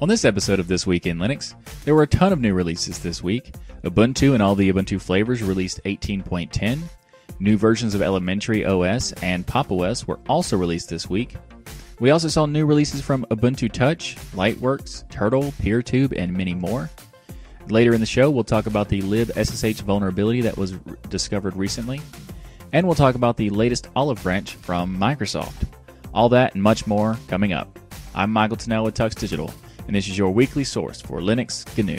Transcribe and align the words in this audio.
On 0.00 0.08
this 0.08 0.24
episode 0.24 0.58
of 0.58 0.66
This 0.66 0.86
Week 0.86 1.06
in 1.06 1.18
Linux, 1.18 1.54
there 1.84 1.94
were 1.94 2.04
a 2.04 2.06
ton 2.06 2.32
of 2.32 2.40
new 2.40 2.54
releases 2.54 3.00
this 3.00 3.22
week. 3.22 3.54
Ubuntu 3.84 4.32
and 4.32 4.42
all 4.42 4.54
the 4.54 4.72
Ubuntu 4.72 4.98
flavors 4.98 5.42
released 5.42 5.78
18.10. 5.84 6.80
New 7.38 7.58
versions 7.58 7.94
of 7.94 8.00
Elementary 8.00 8.64
OS 8.64 9.12
and 9.22 9.46
Pop! 9.46 9.70
OS 9.70 10.06
were 10.06 10.18
also 10.26 10.56
released 10.56 10.88
this 10.88 11.10
week. 11.10 11.36
We 11.98 12.12
also 12.12 12.28
saw 12.28 12.46
new 12.46 12.64
releases 12.64 13.02
from 13.02 13.26
Ubuntu 13.26 13.70
Touch, 13.70 14.16
Lightworks, 14.32 15.06
Turtl, 15.10 15.52
PeerTube, 15.62 16.18
and 16.18 16.32
many 16.34 16.54
more. 16.54 16.88
Later 17.68 17.92
in 17.92 18.00
the 18.00 18.06
show, 18.06 18.30
we'll 18.30 18.42
talk 18.42 18.64
about 18.64 18.88
the 18.88 19.02
libssh 19.02 19.82
vulnerability 19.82 20.40
that 20.40 20.56
was 20.56 20.72
r- 20.72 20.80
discovered 21.10 21.56
recently, 21.56 22.00
and 22.72 22.86
we'll 22.86 22.96
talk 22.96 23.16
about 23.16 23.36
the 23.36 23.50
latest 23.50 23.88
olive 23.94 24.22
branch 24.22 24.54
from 24.54 24.96
Microsoft. 24.96 25.66
All 26.14 26.30
that 26.30 26.54
and 26.54 26.62
much 26.62 26.86
more 26.86 27.18
coming 27.28 27.52
up. 27.52 27.78
I'm 28.14 28.32
Michael 28.32 28.56
Tunnell 28.56 28.84
with 28.84 28.94
Tux 28.96 29.14
Digital, 29.14 29.52
and 29.90 29.96
this 29.96 30.06
is 30.06 30.16
your 30.16 30.30
weekly 30.30 30.62
source 30.62 31.00
for 31.00 31.18
Linux 31.18 31.66
GNU. 31.76 31.96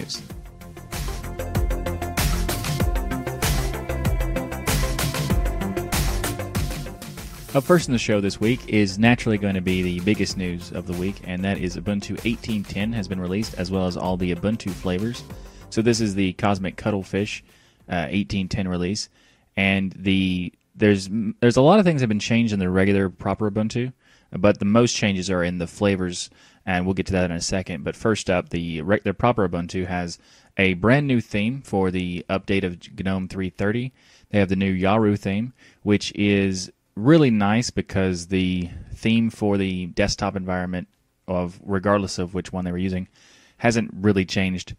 Up 7.53 7.65
first 7.65 7.89
in 7.89 7.91
the 7.91 7.99
show 7.99 8.21
this 8.21 8.39
week 8.39 8.65
is 8.69 8.97
naturally 8.97 9.37
going 9.37 9.55
to 9.55 9.61
be 9.61 9.81
the 9.81 9.99
biggest 10.05 10.37
news 10.37 10.71
of 10.71 10.87
the 10.87 10.93
week, 10.93 11.19
and 11.25 11.43
that 11.43 11.57
is 11.57 11.75
Ubuntu 11.75 12.15
18.10 12.21 12.93
has 12.93 13.09
been 13.09 13.19
released, 13.19 13.55
as 13.55 13.69
well 13.69 13.87
as 13.87 13.97
all 13.97 14.15
the 14.15 14.33
Ubuntu 14.33 14.71
flavors. 14.71 15.21
So 15.69 15.81
this 15.81 15.99
is 15.99 16.15
the 16.15 16.31
Cosmic 16.31 16.77
Cuttlefish 16.77 17.43
uh, 17.89 18.05
18.10 18.05 18.69
release, 18.69 19.09
and 19.57 19.91
the 19.97 20.53
there's 20.77 21.09
there's 21.41 21.57
a 21.57 21.61
lot 21.61 21.79
of 21.79 21.83
things 21.83 21.99
that 21.99 22.03
have 22.03 22.09
been 22.09 22.19
changed 22.19 22.53
in 22.53 22.59
the 22.59 22.69
regular 22.69 23.09
proper 23.09 23.51
Ubuntu, 23.51 23.91
but 24.31 24.59
the 24.59 24.65
most 24.65 24.95
changes 24.95 25.29
are 25.29 25.43
in 25.43 25.57
the 25.57 25.67
flavors, 25.67 26.29
and 26.65 26.85
we'll 26.85 26.93
get 26.93 27.05
to 27.07 27.13
that 27.13 27.29
in 27.29 27.35
a 27.35 27.41
second. 27.41 27.83
But 27.83 27.95
first 27.95 28.29
up, 28.29 28.49
the 28.49 28.81
regular 28.81 29.13
proper 29.13 29.47
Ubuntu 29.47 29.87
has 29.87 30.19
a 30.57 30.73
brand 30.75 31.07
new 31.07 31.21
theme 31.21 31.61
for 31.61 31.91
the 31.91 32.25
update 32.29 32.63
of 32.63 32.77
GNOME 33.03 33.27
3.30. 33.27 33.91
They 34.29 34.39
have 34.39 34.49
the 34.49 34.55
new 34.55 34.73
Yaru 34.73 35.17
theme, 35.17 35.53
which 35.83 36.13
is 36.15 36.71
really 36.95 37.31
nice 37.31 37.69
because 37.69 38.27
the 38.27 38.69
theme 38.93 39.29
for 39.29 39.57
the 39.57 39.87
desktop 39.87 40.35
environment 40.35 40.87
of 41.27 41.59
regardless 41.63 42.19
of 42.19 42.33
which 42.33 42.51
one 42.51 42.65
they 42.65 42.71
were 42.71 42.77
using 42.77 43.07
hasn't 43.57 43.89
really 43.93 44.25
changed 44.25 44.75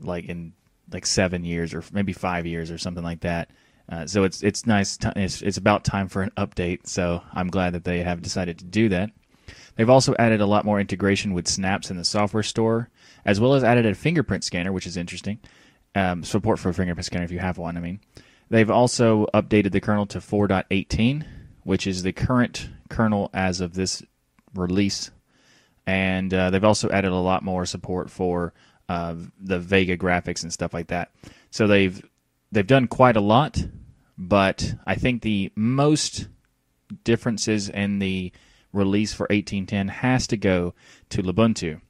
like 0.00 0.26
in 0.26 0.52
like 0.92 1.06
seven 1.06 1.44
years 1.44 1.74
or 1.74 1.82
maybe 1.92 2.12
five 2.12 2.46
years 2.46 2.70
or 2.70 2.78
something 2.78 3.04
like 3.04 3.20
that. 3.20 3.50
Uh, 3.88 4.06
so 4.06 4.24
it's 4.24 4.42
it's 4.42 4.66
nice. 4.66 4.96
T- 4.96 5.08
it's 5.16 5.42
it's 5.42 5.56
about 5.56 5.84
time 5.84 6.08
for 6.08 6.22
an 6.22 6.32
update. 6.36 6.86
So 6.86 7.22
I'm 7.32 7.48
glad 7.48 7.72
that 7.74 7.84
they 7.84 8.02
have 8.02 8.20
decided 8.20 8.58
to 8.58 8.64
do 8.64 8.88
that. 8.90 9.10
They've 9.76 9.90
also 9.90 10.14
added 10.18 10.40
a 10.40 10.46
lot 10.46 10.64
more 10.64 10.80
integration 10.80 11.34
with 11.34 11.46
snaps 11.46 11.90
in 11.90 11.96
the 11.96 12.04
software 12.04 12.42
store, 12.42 12.88
as 13.24 13.40
well 13.40 13.54
as 13.54 13.62
added 13.62 13.86
a 13.86 13.94
fingerprint 13.94 14.42
scanner, 14.42 14.72
which 14.72 14.86
is 14.86 14.96
interesting. 14.96 15.38
Um, 15.94 16.24
support 16.24 16.58
for 16.58 16.70
a 16.70 16.74
fingerprint 16.74 17.06
scanner 17.06 17.24
if 17.24 17.32
you 17.32 17.38
have 17.38 17.58
one. 17.58 17.76
I 17.76 17.80
mean, 17.80 18.00
they've 18.50 18.70
also 18.70 19.26
updated 19.34 19.72
the 19.72 19.80
kernel 19.80 20.06
to 20.06 20.18
4.18, 20.18 21.24
which 21.62 21.86
is 21.86 22.02
the 22.02 22.12
current 22.12 22.70
kernel 22.88 23.30
as 23.34 23.60
of 23.60 23.74
this 23.74 24.02
release, 24.54 25.10
and 25.86 26.32
uh, 26.32 26.50
they've 26.50 26.64
also 26.64 26.88
added 26.90 27.12
a 27.12 27.16
lot 27.16 27.42
more 27.42 27.66
support 27.66 28.10
for 28.10 28.54
uh, 28.88 29.14
the 29.40 29.58
Vega 29.58 29.96
graphics 29.96 30.42
and 30.42 30.52
stuff 30.52 30.72
like 30.72 30.88
that. 30.88 31.10
So 31.50 31.66
they've 31.66 32.02
they've 32.52 32.66
done 32.66 32.86
quite 32.86 33.16
a 33.16 33.20
lot, 33.20 33.62
but 34.16 34.74
I 34.86 34.94
think 34.94 35.22
the 35.22 35.52
most 35.54 36.28
differences 37.04 37.68
in 37.68 37.98
the 37.98 38.32
release 38.76 39.12
for 39.12 39.24
1810 39.24 39.88
has 39.88 40.26
to 40.28 40.36
go 40.36 40.74
to 41.10 41.22
Lubuntu, 41.22 41.80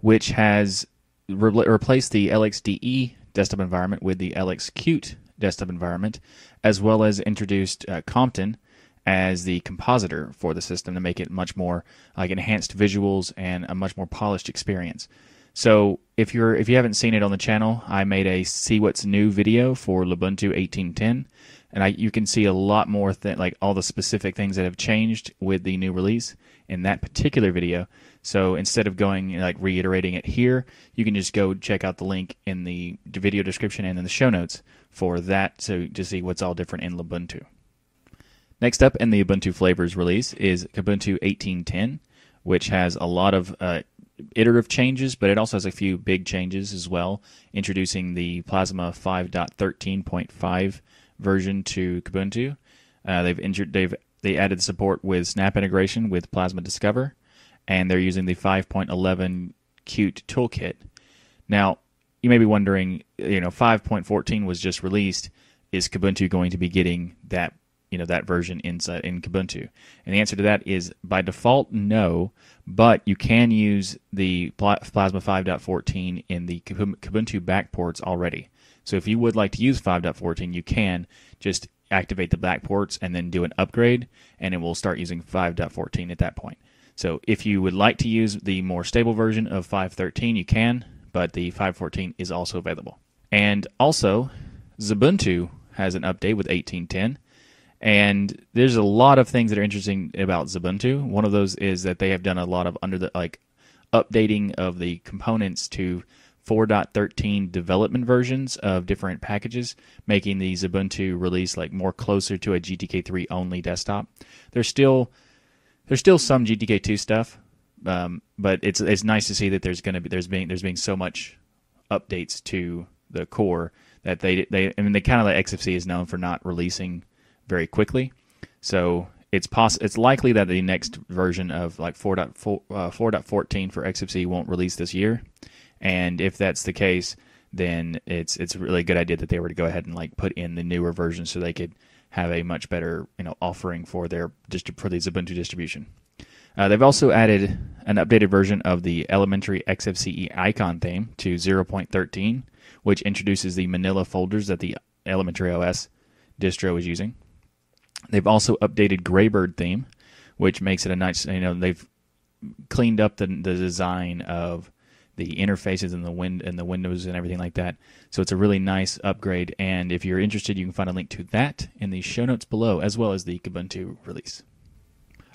which 0.00 0.28
has 0.28 0.86
re- 1.28 1.66
replaced 1.66 2.12
the 2.12 2.28
LXDE 2.28 3.14
desktop 3.32 3.60
environment 3.60 4.02
with 4.02 4.18
the 4.18 4.32
LXQt 4.32 5.16
desktop 5.38 5.68
environment, 5.68 6.20
as 6.64 6.80
well 6.80 7.02
as 7.02 7.20
introduced 7.20 7.88
uh, 7.88 8.02
Compton 8.06 8.56
as 9.04 9.44
the 9.44 9.60
compositor 9.60 10.32
for 10.36 10.54
the 10.54 10.60
system 10.60 10.94
to 10.94 11.00
make 11.00 11.18
it 11.18 11.30
much 11.30 11.56
more 11.56 11.84
like 12.16 12.30
enhanced 12.30 12.76
visuals 12.76 13.32
and 13.36 13.66
a 13.68 13.74
much 13.74 13.96
more 13.96 14.06
polished 14.06 14.48
experience. 14.48 15.08
So 15.54 16.00
if 16.16 16.34
you're 16.34 16.54
if 16.54 16.68
you 16.68 16.76
haven't 16.76 16.94
seen 16.94 17.14
it 17.14 17.22
on 17.22 17.30
the 17.30 17.36
channel, 17.36 17.82
I 17.86 18.04
made 18.04 18.26
a 18.26 18.44
see 18.44 18.80
what's 18.80 19.04
new 19.04 19.30
video 19.30 19.74
for 19.74 20.04
Lubuntu 20.04 20.48
1810, 20.54 21.26
and 21.72 21.82
I 21.82 21.88
you 21.88 22.10
can 22.10 22.26
see 22.26 22.44
a 22.44 22.52
lot 22.52 22.88
more 22.88 23.14
th- 23.14 23.38
like 23.38 23.56
all 23.62 23.74
the 23.74 23.82
specific 23.82 24.36
things 24.36 24.56
that 24.56 24.64
have 24.64 24.76
changed 24.76 25.32
with 25.40 25.62
the 25.62 25.76
new 25.76 25.92
release 25.92 26.36
in 26.68 26.82
that 26.82 27.02
particular 27.02 27.52
video. 27.52 27.86
So 28.22 28.54
instead 28.54 28.86
of 28.86 28.96
going 28.96 29.38
like 29.38 29.56
reiterating 29.58 30.14
it 30.14 30.26
here, 30.26 30.64
you 30.94 31.04
can 31.04 31.14
just 31.14 31.32
go 31.32 31.54
check 31.54 31.84
out 31.84 31.96
the 31.96 32.04
link 32.04 32.36
in 32.46 32.64
the 32.64 32.98
video 33.06 33.42
description 33.42 33.84
and 33.84 33.98
in 33.98 34.04
the 34.04 34.10
show 34.10 34.30
notes 34.30 34.62
for 34.90 35.20
that 35.20 35.58
to 35.58 35.88
to 35.88 36.04
see 36.04 36.22
what's 36.22 36.42
all 36.42 36.54
different 36.54 36.84
in 36.84 36.96
Lubuntu. 36.96 37.44
Next 38.60 38.82
up 38.82 38.94
in 38.96 39.10
the 39.10 39.24
Ubuntu 39.24 39.52
flavors 39.52 39.96
release 39.96 40.34
is 40.34 40.66
Ubuntu 40.74 41.20
1810, 41.22 41.98
which 42.44 42.68
has 42.68 42.94
a 42.94 43.06
lot 43.06 43.34
of 43.34 43.56
uh, 43.58 43.82
iterative 44.36 44.68
changes, 44.68 45.16
but 45.16 45.30
it 45.30 45.38
also 45.38 45.56
has 45.56 45.66
a 45.66 45.72
few 45.72 45.98
big 45.98 46.24
changes 46.26 46.72
as 46.72 46.88
well, 46.88 47.20
introducing 47.52 48.14
the 48.14 48.42
Plasma 48.42 48.92
5.13.5 48.92 50.80
version 51.22 51.62
to 51.64 52.02
Kubuntu. 52.02 52.56
Uh, 53.06 53.22
they've 53.22 53.40
injured, 53.40 53.72
they've 53.72 53.94
they 54.22 54.36
added 54.36 54.62
support 54.62 55.04
with 55.04 55.26
Snap 55.26 55.56
integration 55.56 56.08
with 56.08 56.30
Plasma 56.30 56.60
Discover, 56.60 57.14
and 57.66 57.90
they're 57.90 57.98
using 57.98 58.24
the 58.24 58.34
5.11 58.34 59.52
Qt 59.84 60.22
toolkit. 60.26 60.74
Now, 61.48 61.78
you 62.22 62.30
may 62.30 62.38
be 62.38 62.46
wondering, 62.46 63.02
you 63.18 63.40
know, 63.40 63.48
5.14 63.48 64.46
was 64.46 64.60
just 64.60 64.82
released. 64.82 65.30
Is 65.72 65.88
Kubuntu 65.88 66.28
going 66.28 66.50
to 66.50 66.58
be 66.58 66.68
getting 66.68 67.16
that 67.28 67.54
you 67.90 67.98
know 67.98 68.04
that 68.06 68.26
version 68.26 68.60
inside 68.60 69.04
in 69.04 69.20
Kubuntu? 69.20 69.68
And 70.06 70.14
the 70.14 70.20
answer 70.20 70.36
to 70.36 70.42
that 70.42 70.66
is 70.66 70.94
by 71.02 71.22
default 71.22 71.72
no, 71.72 72.32
but 72.66 73.02
you 73.06 73.16
can 73.16 73.50
use 73.50 73.98
the 74.12 74.50
Plasma 74.50 75.20
5.14 75.20 76.24
in 76.28 76.46
the 76.46 76.60
Kubuntu 76.60 77.40
backports 77.40 78.00
already. 78.02 78.48
So 78.84 78.96
if 78.96 79.06
you 79.06 79.18
would 79.18 79.36
like 79.36 79.52
to 79.52 79.62
use 79.62 79.80
5.14, 79.80 80.54
you 80.54 80.62
can 80.62 81.06
just 81.40 81.68
activate 81.90 82.30
the 82.30 82.36
backports 82.36 82.98
and 83.00 83.14
then 83.14 83.30
do 83.30 83.44
an 83.44 83.52
upgrade, 83.58 84.08
and 84.40 84.54
it 84.54 84.58
will 84.58 84.74
start 84.74 84.98
using 84.98 85.22
5.14 85.22 86.10
at 86.10 86.18
that 86.18 86.36
point. 86.36 86.58
So 86.96 87.20
if 87.26 87.46
you 87.46 87.62
would 87.62 87.74
like 87.74 87.98
to 87.98 88.08
use 88.08 88.36
the 88.36 88.62
more 88.62 88.84
stable 88.84 89.12
version 89.12 89.46
of 89.46 89.68
5.13, 89.68 90.36
you 90.36 90.44
can, 90.44 90.84
but 91.12 91.32
the 91.32 91.52
5.14 91.52 92.14
is 92.18 92.32
also 92.32 92.58
available. 92.58 92.98
And 93.30 93.66
also, 93.78 94.30
Xubuntu 94.80 95.50
has 95.72 95.94
an 95.94 96.02
update 96.02 96.36
with 96.36 96.48
18.10. 96.48 97.16
And 97.80 98.46
there's 98.52 98.76
a 98.76 98.82
lot 98.82 99.18
of 99.18 99.28
things 99.28 99.50
that 99.50 99.58
are 99.58 99.62
interesting 99.62 100.12
about 100.16 100.46
Xubuntu. 100.46 101.02
One 101.02 101.24
of 101.24 101.32
those 101.32 101.54
is 101.56 101.82
that 101.82 101.98
they 101.98 102.10
have 102.10 102.22
done 102.22 102.38
a 102.38 102.44
lot 102.44 102.66
of 102.66 102.78
under 102.82 102.98
the 102.98 103.10
like 103.14 103.40
updating 103.92 104.54
of 104.54 104.78
the 104.78 104.98
components 104.98 105.68
to 105.68 106.04
4.13 106.46 107.52
development 107.52 108.04
versions 108.04 108.56
of 108.56 108.86
different 108.86 109.20
packages, 109.20 109.76
making 110.06 110.38
the 110.38 110.52
Ubuntu 110.52 111.20
release 111.20 111.56
like 111.56 111.72
more 111.72 111.92
closer 111.92 112.36
to 112.38 112.54
a 112.54 112.60
GTK3 112.60 113.26
only 113.30 113.62
desktop. 113.62 114.08
There's 114.50 114.68
still 114.68 115.10
there's 115.86 116.00
still 116.00 116.18
some 116.18 116.44
GTK2 116.44 116.98
stuff, 116.98 117.38
um, 117.86 118.22
but 118.38 118.60
it's 118.62 118.80
it's 118.80 119.04
nice 119.04 119.26
to 119.28 119.34
see 119.34 119.50
that 119.50 119.62
there's 119.62 119.80
going 119.80 119.94
to 119.94 120.00
be 120.00 120.08
there's 120.08 120.28
being 120.28 120.48
there's 120.48 120.62
being 120.62 120.76
so 120.76 120.96
much 120.96 121.38
updates 121.90 122.42
to 122.44 122.86
the 123.10 123.26
core 123.26 123.72
that 124.02 124.20
they 124.20 124.46
they 124.50 124.72
I 124.76 124.82
mean 124.82 124.92
they 124.92 125.00
kind 125.00 125.20
of 125.20 125.26
like 125.26 125.46
XFC 125.46 125.74
is 125.74 125.86
known 125.86 126.06
for 126.06 126.18
not 126.18 126.44
releasing 126.44 127.04
very 127.46 127.66
quickly. 127.66 128.12
So 128.60 129.08
it's 129.32 129.46
poss- 129.46 129.78
it's 129.78 129.98
likely 129.98 130.32
that 130.32 130.48
the 130.48 130.62
next 130.62 130.96
version 131.08 131.50
of 131.50 131.78
like 131.78 131.96
4.4 131.96 132.62
uh, 132.70 132.90
4.14 132.90 133.72
for 133.72 133.84
XFC 133.84 134.26
won't 134.26 134.48
release 134.48 134.76
this 134.76 134.92
year. 134.94 135.22
And 135.82 136.20
if 136.20 136.38
that's 136.38 136.62
the 136.62 136.72
case, 136.72 137.16
then 137.52 138.00
it's 138.06 138.36
it's 138.36 138.54
a 138.54 138.58
really 138.58 138.84
good 138.84 138.96
idea 138.96 139.16
that 139.18 139.28
they 139.28 139.40
were 139.40 139.48
to 139.48 139.54
go 139.54 139.66
ahead 139.66 139.84
and 139.84 139.94
like 139.94 140.16
put 140.16 140.32
in 140.32 140.54
the 140.54 140.62
newer 140.62 140.92
version 140.92 141.26
so 141.26 141.38
they 141.38 141.52
could 141.52 141.74
have 142.10 142.30
a 142.30 142.42
much 142.42 142.68
better 142.68 143.06
you 143.18 143.24
know 143.24 143.34
offering 143.42 143.84
for 143.84 144.08
their 144.08 144.32
for 144.76 144.88
the 144.88 144.96
Ubuntu 144.96 145.34
distribution. 145.34 145.86
Uh, 146.56 146.68
they've 146.68 146.82
also 146.82 147.10
added 147.10 147.58
an 147.86 147.96
updated 147.96 148.28
version 148.28 148.60
of 148.62 148.82
the 148.82 149.06
elementary 149.08 149.62
XFCE 149.66 150.36
icon 150.36 150.78
theme 150.78 151.08
to 151.16 151.36
0.13, 151.36 152.42
which 152.82 153.00
introduces 153.02 153.54
the 153.54 153.66
manila 153.66 154.04
folders 154.04 154.48
that 154.48 154.60
the 154.60 154.76
elementary 155.06 155.50
OS 155.50 155.88
distro 156.40 156.78
is 156.78 156.86
using. 156.86 157.14
They've 158.10 158.26
also 158.26 158.56
updated 158.56 159.02
Greybird 159.02 159.56
theme, 159.56 159.86
which 160.36 160.60
makes 160.60 160.84
it 160.84 160.92
a 160.92 160.96
nice. 160.96 161.24
You 161.26 161.40
know, 161.40 161.54
they've 161.54 161.86
cleaned 162.68 163.00
up 163.00 163.16
the 163.16 163.26
the 163.26 163.54
design 163.54 164.22
of 164.22 164.71
the 165.16 165.36
interfaces 165.36 165.92
and 165.92 166.04
the 166.04 166.10
wind 166.10 166.42
and 166.42 166.58
the 166.58 166.64
windows 166.64 167.06
and 167.06 167.16
everything 167.16 167.38
like 167.38 167.54
that. 167.54 167.76
So 168.10 168.22
it's 168.22 168.32
a 168.32 168.36
really 168.36 168.58
nice 168.58 168.98
upgrade. 169.04 169.54
And 169.58 169.92
if 169.92 170.04
you're 170.04 170.18
interested, 170.18 170.58
you 170.58 170.64
can 170.64 170.72
find 170.72 170.88
a 170.88 170.92
link 170.92 171.10
to 171.10 171.24
that 171.24 171.68
in 171.78 171.90
the 171.90 172.00
show 172.00 172.24
notes 172.24 172.44
below, 172.44 172.80
as 172.80 172.96
well 172.96 173.12
as 173.12 173.24
the 173.24 173.38
Ubuntu 173.40 173.96
release. 174.04 174.42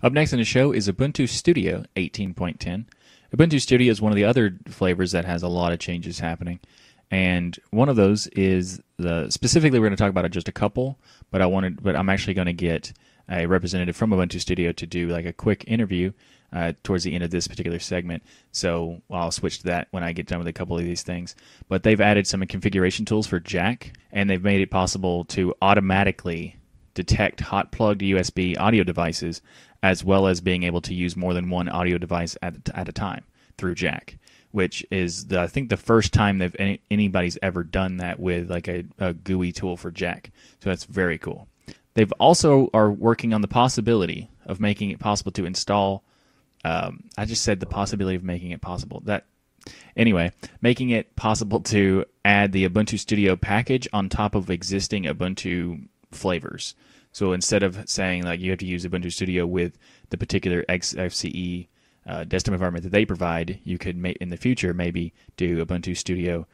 Up 0.03 0.13
next 0.13 0.33
in 0.33 0.39
the 0.39 0.45
show 0.45 0.71
is 0.71 0.87
Ubuntu 0.87 1.27
Studio 1.27 1.85
18.10. 1.95 2.85
Ubuntu 3.35 3.61
Studio 3.61 3.91
is 3.91 4.01
one 4.01 4.11
of 4.11 4.15
the 4.15 4.25
other 4.25 4.57
flavors 4.67 5.11
that 5.11 5.25
has 5.25 5.43
a 5.43 5.47
lot 5.47 5.73
of 5.73 5.79
changes 5.79 6.19
happening. 6.19 6.59
And 7.09 7.57
one 7.71 7.89
of 7.89 7.95
those 7.95 8.27
is 8.27 8.81
the 8.97 9.29
specifically 9.29 9.79
we're 9.79 9.87
going 9.87 9.95
to 9.95 10.01
talk 10.01 10.09
about 10.09 10.29
just 10.31 10.49
a 10.49 10.53
couple, 10.53 10.99
but 11.31 11.41
I 11.41 11.45
wanted 11.45 11.81
but 11.81 11.95
I'm 11.95 12.09
actually 12.09 12.33
going 12.33 12.47
to 12.47 12.53
get 12.53 12.93
a 13.29 13.45
representative 13.45 13.95
from 13.95 14.11
Ubuntu 14.11 14.39
Studio 14.39 14.71
to 14.73 14.85
do 14.85 15.07
like 15.07 15.25
a 15.25 15.33
quick 15.33 15.63
interview 15.67 16.11
uh, 16.53 16.73
towards 16.83 17.03
the 17.03 17.13
end 17.13 17.23
of 17.23 17.31
this 17.31 17.47
particular 17.47 17.79
segment. 17.79 18.23
So 18.51 19.01
I'll 19.11 19.31
switch 19.31 19.59
to 19.59 19.63
that 19.65 19.87
when 19.91 20.03
I 20.03 20.13
get 20.13 20.27
done 20.27 20.39
with 20.39 20.47
a 20.47 20.53
couple 20.53 20.77
of 20.77 20.83
these 20.83 21.03
things. 21.03 21.35
But 21.67 21.83
they've 21.83 21.99
added 21.99 22.27
some 22.27 22.45
configuration 22.45 23.05
tools 23.05 23.27
for 23.27 23.39
Jack, 23.39 23.93
and 24.11 24.29
they've 24.29 24.43
made 24.43 24.61
it 24.61 24.71
possible 24.71 25.25
to 25.25 25.53
automatically 25.61 26.57
detect 26.93 27.41
hot 27.41 27.71
plugged 27.71 28.01
USB 28.01 28.57
audio 28.59 28.83
devices, 28.83 29.41
as 29.83 30.03
well 30.03 30.27
as 30.27 30.41
being 30.41 30.63
able 30.63 30.81
to 30.81 30.93
use 30.93 31.15
more 31.15 31.33
than 31.33 31.49
one 31.49 31.69
audio 31.69 31.97
device 31.97 32.37
at, 32.41 32.55
at 32.73 32.89
a 32.89 32.93
time 32.93 33.23
through 33.57 33.75
Jack. 33.75 34.17
Which 34.51 34.85
is, 34.89 35.27
the, 35.27 35.41
I 35.41 35.47
think, 35.47 35.69
the 35.69 35.77
first 35.77 36.13
time 36.13 36.37
that 36.39 36.55
any, 36.57 36.79
anybody's 36.89 37.37
ever 37.43 37.63
done 37.63 37.97
that 37.97 38.19
with 38.19 38.49
like 38.49 38.67
a, 38.69 38.85
a 38.97 39.13
GUI 39.13 39.51
tool 39.51 39.75
for 39.75 39.91
Jack. 39.91 40.31
So 40.63 40.69
that's 40.69 40.85
very 40.85 41.17
cool. 41.17 41.47
They've 41.93 42.11
also 42.13 42.69
are 42.73 42.89
working 42.89 43.33
on 43.33 43.41
the 43.41 43.47
possibility 43.47 44.29
of 44.45 44.59
making 44.59 44.91
it 44.91 44.99
possible 44.99 45.31
to 45.33 45.45
install 45.45 46.03
um, 46.67 47.03
I 47.17 47.23
just 47.23 47.43
said 47.43 47.61
the 47.61 47.65
possibility 47.65 48.17
of 48.17 48.23
making 48.23 48.51
it 48.51 48.59
possible. 48.61 49.01
That 49.05 49.25
anyway, 49.95 50.33
making 50.61 50.89
it 50.89 51.15
possible 51.15 51.61
to 51.61 52.03
add 52.25 52.51
the 52.51 52.67
Ubuntu 52.67 52.99
Studio 52.99 53.37
package 53.37 53.87
on 53.93 54.09
top 54.09 54.35
of 54.35 54.49
existing 54.49 55.05
Ubuntu 55.05 55.87
flavors. 56.11 56.75
So 57.13 57.31
instead 57.31 57.63
of 57.63 57.89
saying 57.89 58.23
like 58.23 58.41
you 58.41 58.51
have 58.51 58.59
to 58.59 58.65
use 58.65 58.85
Ubuntu 58.85 59.13
Studio 59.13 59.47
with 59.47 59.77
the 60.09 60.17
particular 60.17 60.63
XFCE 60.67 61.67
uh, 62.05 62.25
desktop 62.25 62.53
environment 62.53 62.83
that 62.83 62.91
they 62.91 63.05
provide, 63.05 63.59
you 63.63 63.77
could 63.77 63.95
make 63.95 64.17
in 64.17 64.29
the 64.29 64.37
future 64.37 64.73
maybe 64.73 65.13
do 65.37 65.65
Ubuntu 65.65 65.95
Studio 65.95 66.47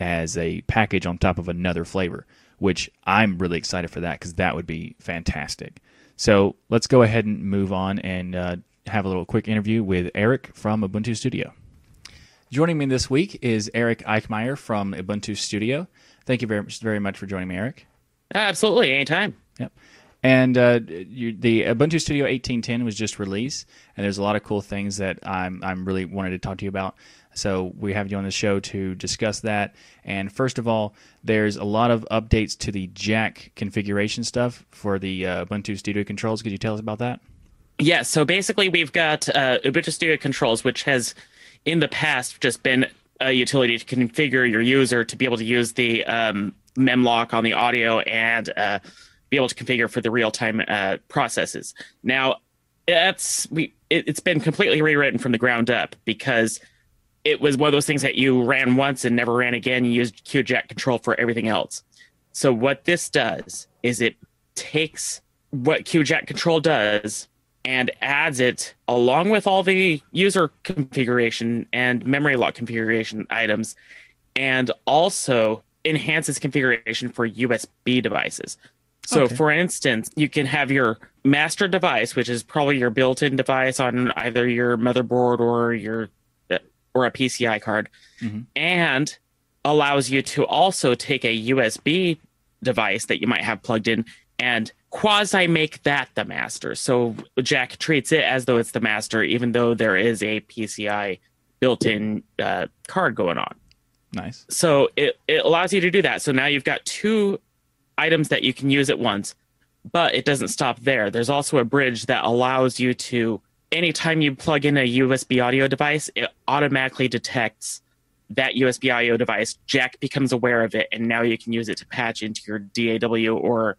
as 0.00 0.36
a 0.36 0.62
package 0.62 1.06
on 1.06 1.16
top 1.16 1.38
of 1.38 1.48
another 1.48 1.84
flavor, 1.84 2.26
which 2.58 2.90
I'm 3.04 3.38
really 3.38 3.58
excited 3.58 3.90
for 3.90 4.00
that 4.00 4.18
because 4.18 4.34
that 4.34 4.56
would 4.56 4.66
be 4.66 4.96
fantastic. 4.98 5.80
So 6.16 6.56
let's 6.68 6.88
go 6.88 7.02
ahead 7.02 7.24
and 7.24 7.44
move 7.44 7.72
on 7.72 8.00
and 8.00 8.34
uh, 8.34 8.56
have 8.86 9.04
a 9.04 9.08
little 9.08 9.24
quick 9.24 9.48
interview 9.48 9.82
with 9.82 10.10
Eric 10.14 10.50
from 10.54 10.82
Ubuntu 10.82 11.16
Studio. 11.16 11.52
Joining 12.50 12.78
me 12.78 12.86
this 12.86 13.08
week 13.08 13.38
is 13.42 13.70
Eric 13.74 14.00
Eickmeyer 14.00 14.58
from 14.58 14.92
Ubuntu 14.92 15.36
Studio. 15.36 15.86
Thank 16.26 16.42
you 16.42 16.48
very 16.48 16.62
much, 16.62 16.80
very 16.80 16.98
much 16.98 17.16
for 17.16 17.26
joining 17.26 17.48
me, 17.48 17.56
Eric. 17.56 17.86
Absolutely, 18.34 18.92
anytime. 18.92 19.36
Yep. 19.58 19.72
And 20.22 20.58
uh, 20.58 20.80
you, 20.88 21.32
the 21.32 21.62
Ubuntu 21.62 22.00
Studio 22.00 22.26
18.10 22.26 22.84
was 22.84 22.94
just 22.94 23.18
released, 23.18 23.66
and 23.96 24.04
there's 24.04 24.18
a 24.18 24.22
lot 24.22 24.36
of 24.36 24.42
cool 24.42 24.60
things 24.60 24.98
that 24.98 25.18
I'm 25.22 25.62
I'm 25.64 25.84
really 25.84 26.04
wanted 26.04 26.30
to 26.30 26.38
talk 26.38 26.58
to 26.58 26.64
you 26.64 26.68
about. 26.68 26.96
So 27.34 27.72
we 27.78 27.92
have 27.92 28.10
you 28.10 28.18
on 28.18 28.24
the 28.24 28.30
show 28.30 28.60
to 28.60 28.94
discuss 28.96 29.40
that. 29.40 29.76
And 30.04 30.30
first 30.30 30.58
of 30.58 30.66
all, 30.66 30.94
there's 31.22 31.56
a 31.56 31.64
lot 31.64 31.90
of 31.90 32.06
updates 32.10 32.58
to 32.58 32.72
the 32.72 32.88
Jack 32.88 33.52
configuration 33.54 34.24
stuff 34.24 34.66
for 34.70 34.98
the 34.98 35.26
uh, 35.26 35.44
Ubuntu 35.46 35.78
Studio 35.78 36.04
controls. 36.04 36.42
Could 36.42 36.52
you 36.52 36.58
tell 36.58 36.74
us 36.74 36.80
about 36.80 36.98
that? 36.98 37.20
Yeah, 37.80 38.02
so 38.02 38.24
basically 38.24 38.68
we've 38.68 38.92
got 38.92 39.28
uh, 39.30 39.58
Ubuntu 39.60 39.92
Studio 39.92 40.16
Controls, 40.16 40.64
which 40.64 40.82
has 40.84 41.14
in 41.64 41.80
the 41.80 41.88
past 41.88 42.40
just 42.40 42.62
been 42.62 42.86
a 43.20 43.32
utility 43.32 43.78
to 43.78 43.84
configure 43.84 44.48
your 44.50 44.60
user 44.60 45.04
to 45.04 45.16
be 45.16 45.24
able 45.24 45.36
to 45.36 45.44
use 45.44 45.72
the 45.72 46.04
um, 46.04 46.54
memlock 46.76 47.34
on 47.34 47.44
the 47.44 47.52
audio 47.52 48.00
and 48.00 48.52
uh, 48.56 48.78
be 49.28 49.36
able 49.36 49.48
to 49.48 49.54
configure 49.54 49.90
for 49.90 50.00
the 50.00 50.10
real-time 50.10 50.62
uh, 50.68 50.96
processes. 51.08 51.74
Now, 52.02 52.36
that's 52.86 53.48
we 53.50 53.74
it, 53.88 54.08
it's 54.08 54.20
been 54.20 54.40
completely 54.40 54.82
rewritten 54.82 55.18
from 55.18 55.32
the 55.32 55.38
ground 55.38 55.70
up 55.70 55.94
because 56.04 56.60
it 57.24 57.40
was 57.40 57.56
one 57.56 57.68
of 57.68 57.72
those 57.72 57.86
things 57.86 58.02
that 58.02 58.14
you 58.14 58.42
ran 58.42 58.76
once 58.76 59.04
and 59.04 59.14
never 59.14 59.34
ran 59.34 59.54
again. 59.54 59.84
You 59.84 59.92
used 59.92 60.24
QJack 60.24 60.68
control 60.68 60.98
for 60.98 61.18
everything 61.20 61.48
else. 61.48 61.82
So 62.32 62.52
what 62.52 62.84
this 62.84 63.10
does 63.10 63.68
is 63.82 64.00
it 64.00 64.16
takes 64.54 65.20
what 65.50 65.84
QJack 65.84 66.26
control 66.26 66.60
does 66.60 67.28
and 67.64 67.90
adds 68.00 68.40
it 68.40 68.74
along 68.88 69.30
with 69.30 69.46
all 69.46 69.62
the 69.62 70.00
user 70.12 70.50
configuration 70.62 71.66
and 71.72 72.04
memory 72.06 72.36
lock 72.36 72.54
configuration 72.54 73.26
items, 73.30 73.76
and 74.36 74.70
also 74.86 75.62
enhances 75.84 76.38
configuration 76.38 77.08
for 77.10 77.28
USB 77.28 78.02
devices. 78.02 78.56
So, 79.06 79.24
okay. 79.24 79.34
for 79.34 79.50
instance, 79.50 80.10
you 80.14 80.28
can 80.28 80.46
have 80.46 80.70
your 80.70 80.98
master 81.24 81.66
device, 81.66 82.14
which 82.14 82.28
is 82.28 82.42
probably 82.42 82.78
your 82.78 82.90
built-in 82.90 83.36
device 83.36 83.80
on 83.80 84.12
either 84.12 84.48
your 84.48 84.76
motherboard 84.76 85.40
or 85.40 85.74
your 85.74 86.08
or 86.92 87.06
a 87.06 87.10
PCI 87.12 87.62
card, 87.62 87.88
mm-hmm. 88.20 88.40
and 88.56 89.16
allows 89.64 90.10
you 90.10 90.22
to 90.22 90.44
also 90.44 90.94
take 90.94 91.24
a 91.24 91.48
USB 91.50 92.18
device 92.62 93.06
that 93.06 93.20
you 93.20 93.26
might 93.26 93.42
have 93.42 93.62
plugged 93.62 93.86
in 93.88 94.04
and 94.38 94.72
quasi 94.90 95.46
make 95.46 95.82
that 95.84 96.08
the 96.14 96.24
master. 96.24 96.74
So 96.74 97.14
Jack 97.40 97.78
treats 97.78 98.12
it 98.12 98.24
as 98.24 98.44
though 98.44 98.58
it's 98.58 98.72
the 98.72 98.80
master, 98.80 99.22
even 99.22 99.52
though 99.52 99.74
there 99.74 99.96
is 99.96 100.22
a 100.22 100.40
PCI 100.40 101.18
built 101.60 101.86
in 101.86 102.22
uh, 102.38 102.66
card 102.88 103.14
going 103.14 103.38
on. 103.38 103.54
Nice. 104.12 104.44
So 104.50 104.88
it, 104.96 105.18
it 105.28 105.44
allows 105.44 105.72
you 105.72 105.80
to 105.80 105.90
do 105.90 106.02
that. 106.02 106.22
So 106.22 106.32
now 106.32 106.46
you've 106.46 106.64
got 106.64 106.84
two 106.84 107.40
items 107.96 108.28
that 108.28 108.42
you 108.42 108.52
can 108.52 108.70
use 108.70 108.90
at 108.90 108.98
once, 108.98 109.34
but 109.92 110.14
it 110.14 110.24
doesn't 110.24 110.48
stop 110.48 110.80
there. 110.80 111.10
There's 111.10 111.30
also 111.30 111.58
a 111.58 111.64
bridge 111.64 112.06
that 112.06 112.24
allows 112.24 112.80
you 112.80 112.92
to, 112.94 113.40
anytime 113.70 114.20
you 114.20 114.34
plug 114.34 114.64
in 114.64 114.76
a 114.76 114.98
USB 114.98 115.44
audio 115.44 115.68
device, 115.68 116.10
it 116.16 116.28
automatically 116.48 117.06
detects 117.06 117.82
that 118.30 118.54
USB 118.54 118.92
audio 118.94 119.16
device. 119.16 119.58
Jack 119.66 120.00
becomes 120.00 120.32
aware 120.32 120.64
of 120.64 120.74
it, 120.74 120.88
and 120.92 121.06
now 121.06 121.22
you 121.22 121.38
can 121.38 121.52
use 121.52 121.68
it 121.68 121.78
to 121.78 121.86
patch 121.86 122.22
into 122.22 122.42
your 122.46 122.58
DAW 122.58 123.36
or 123.36 123.76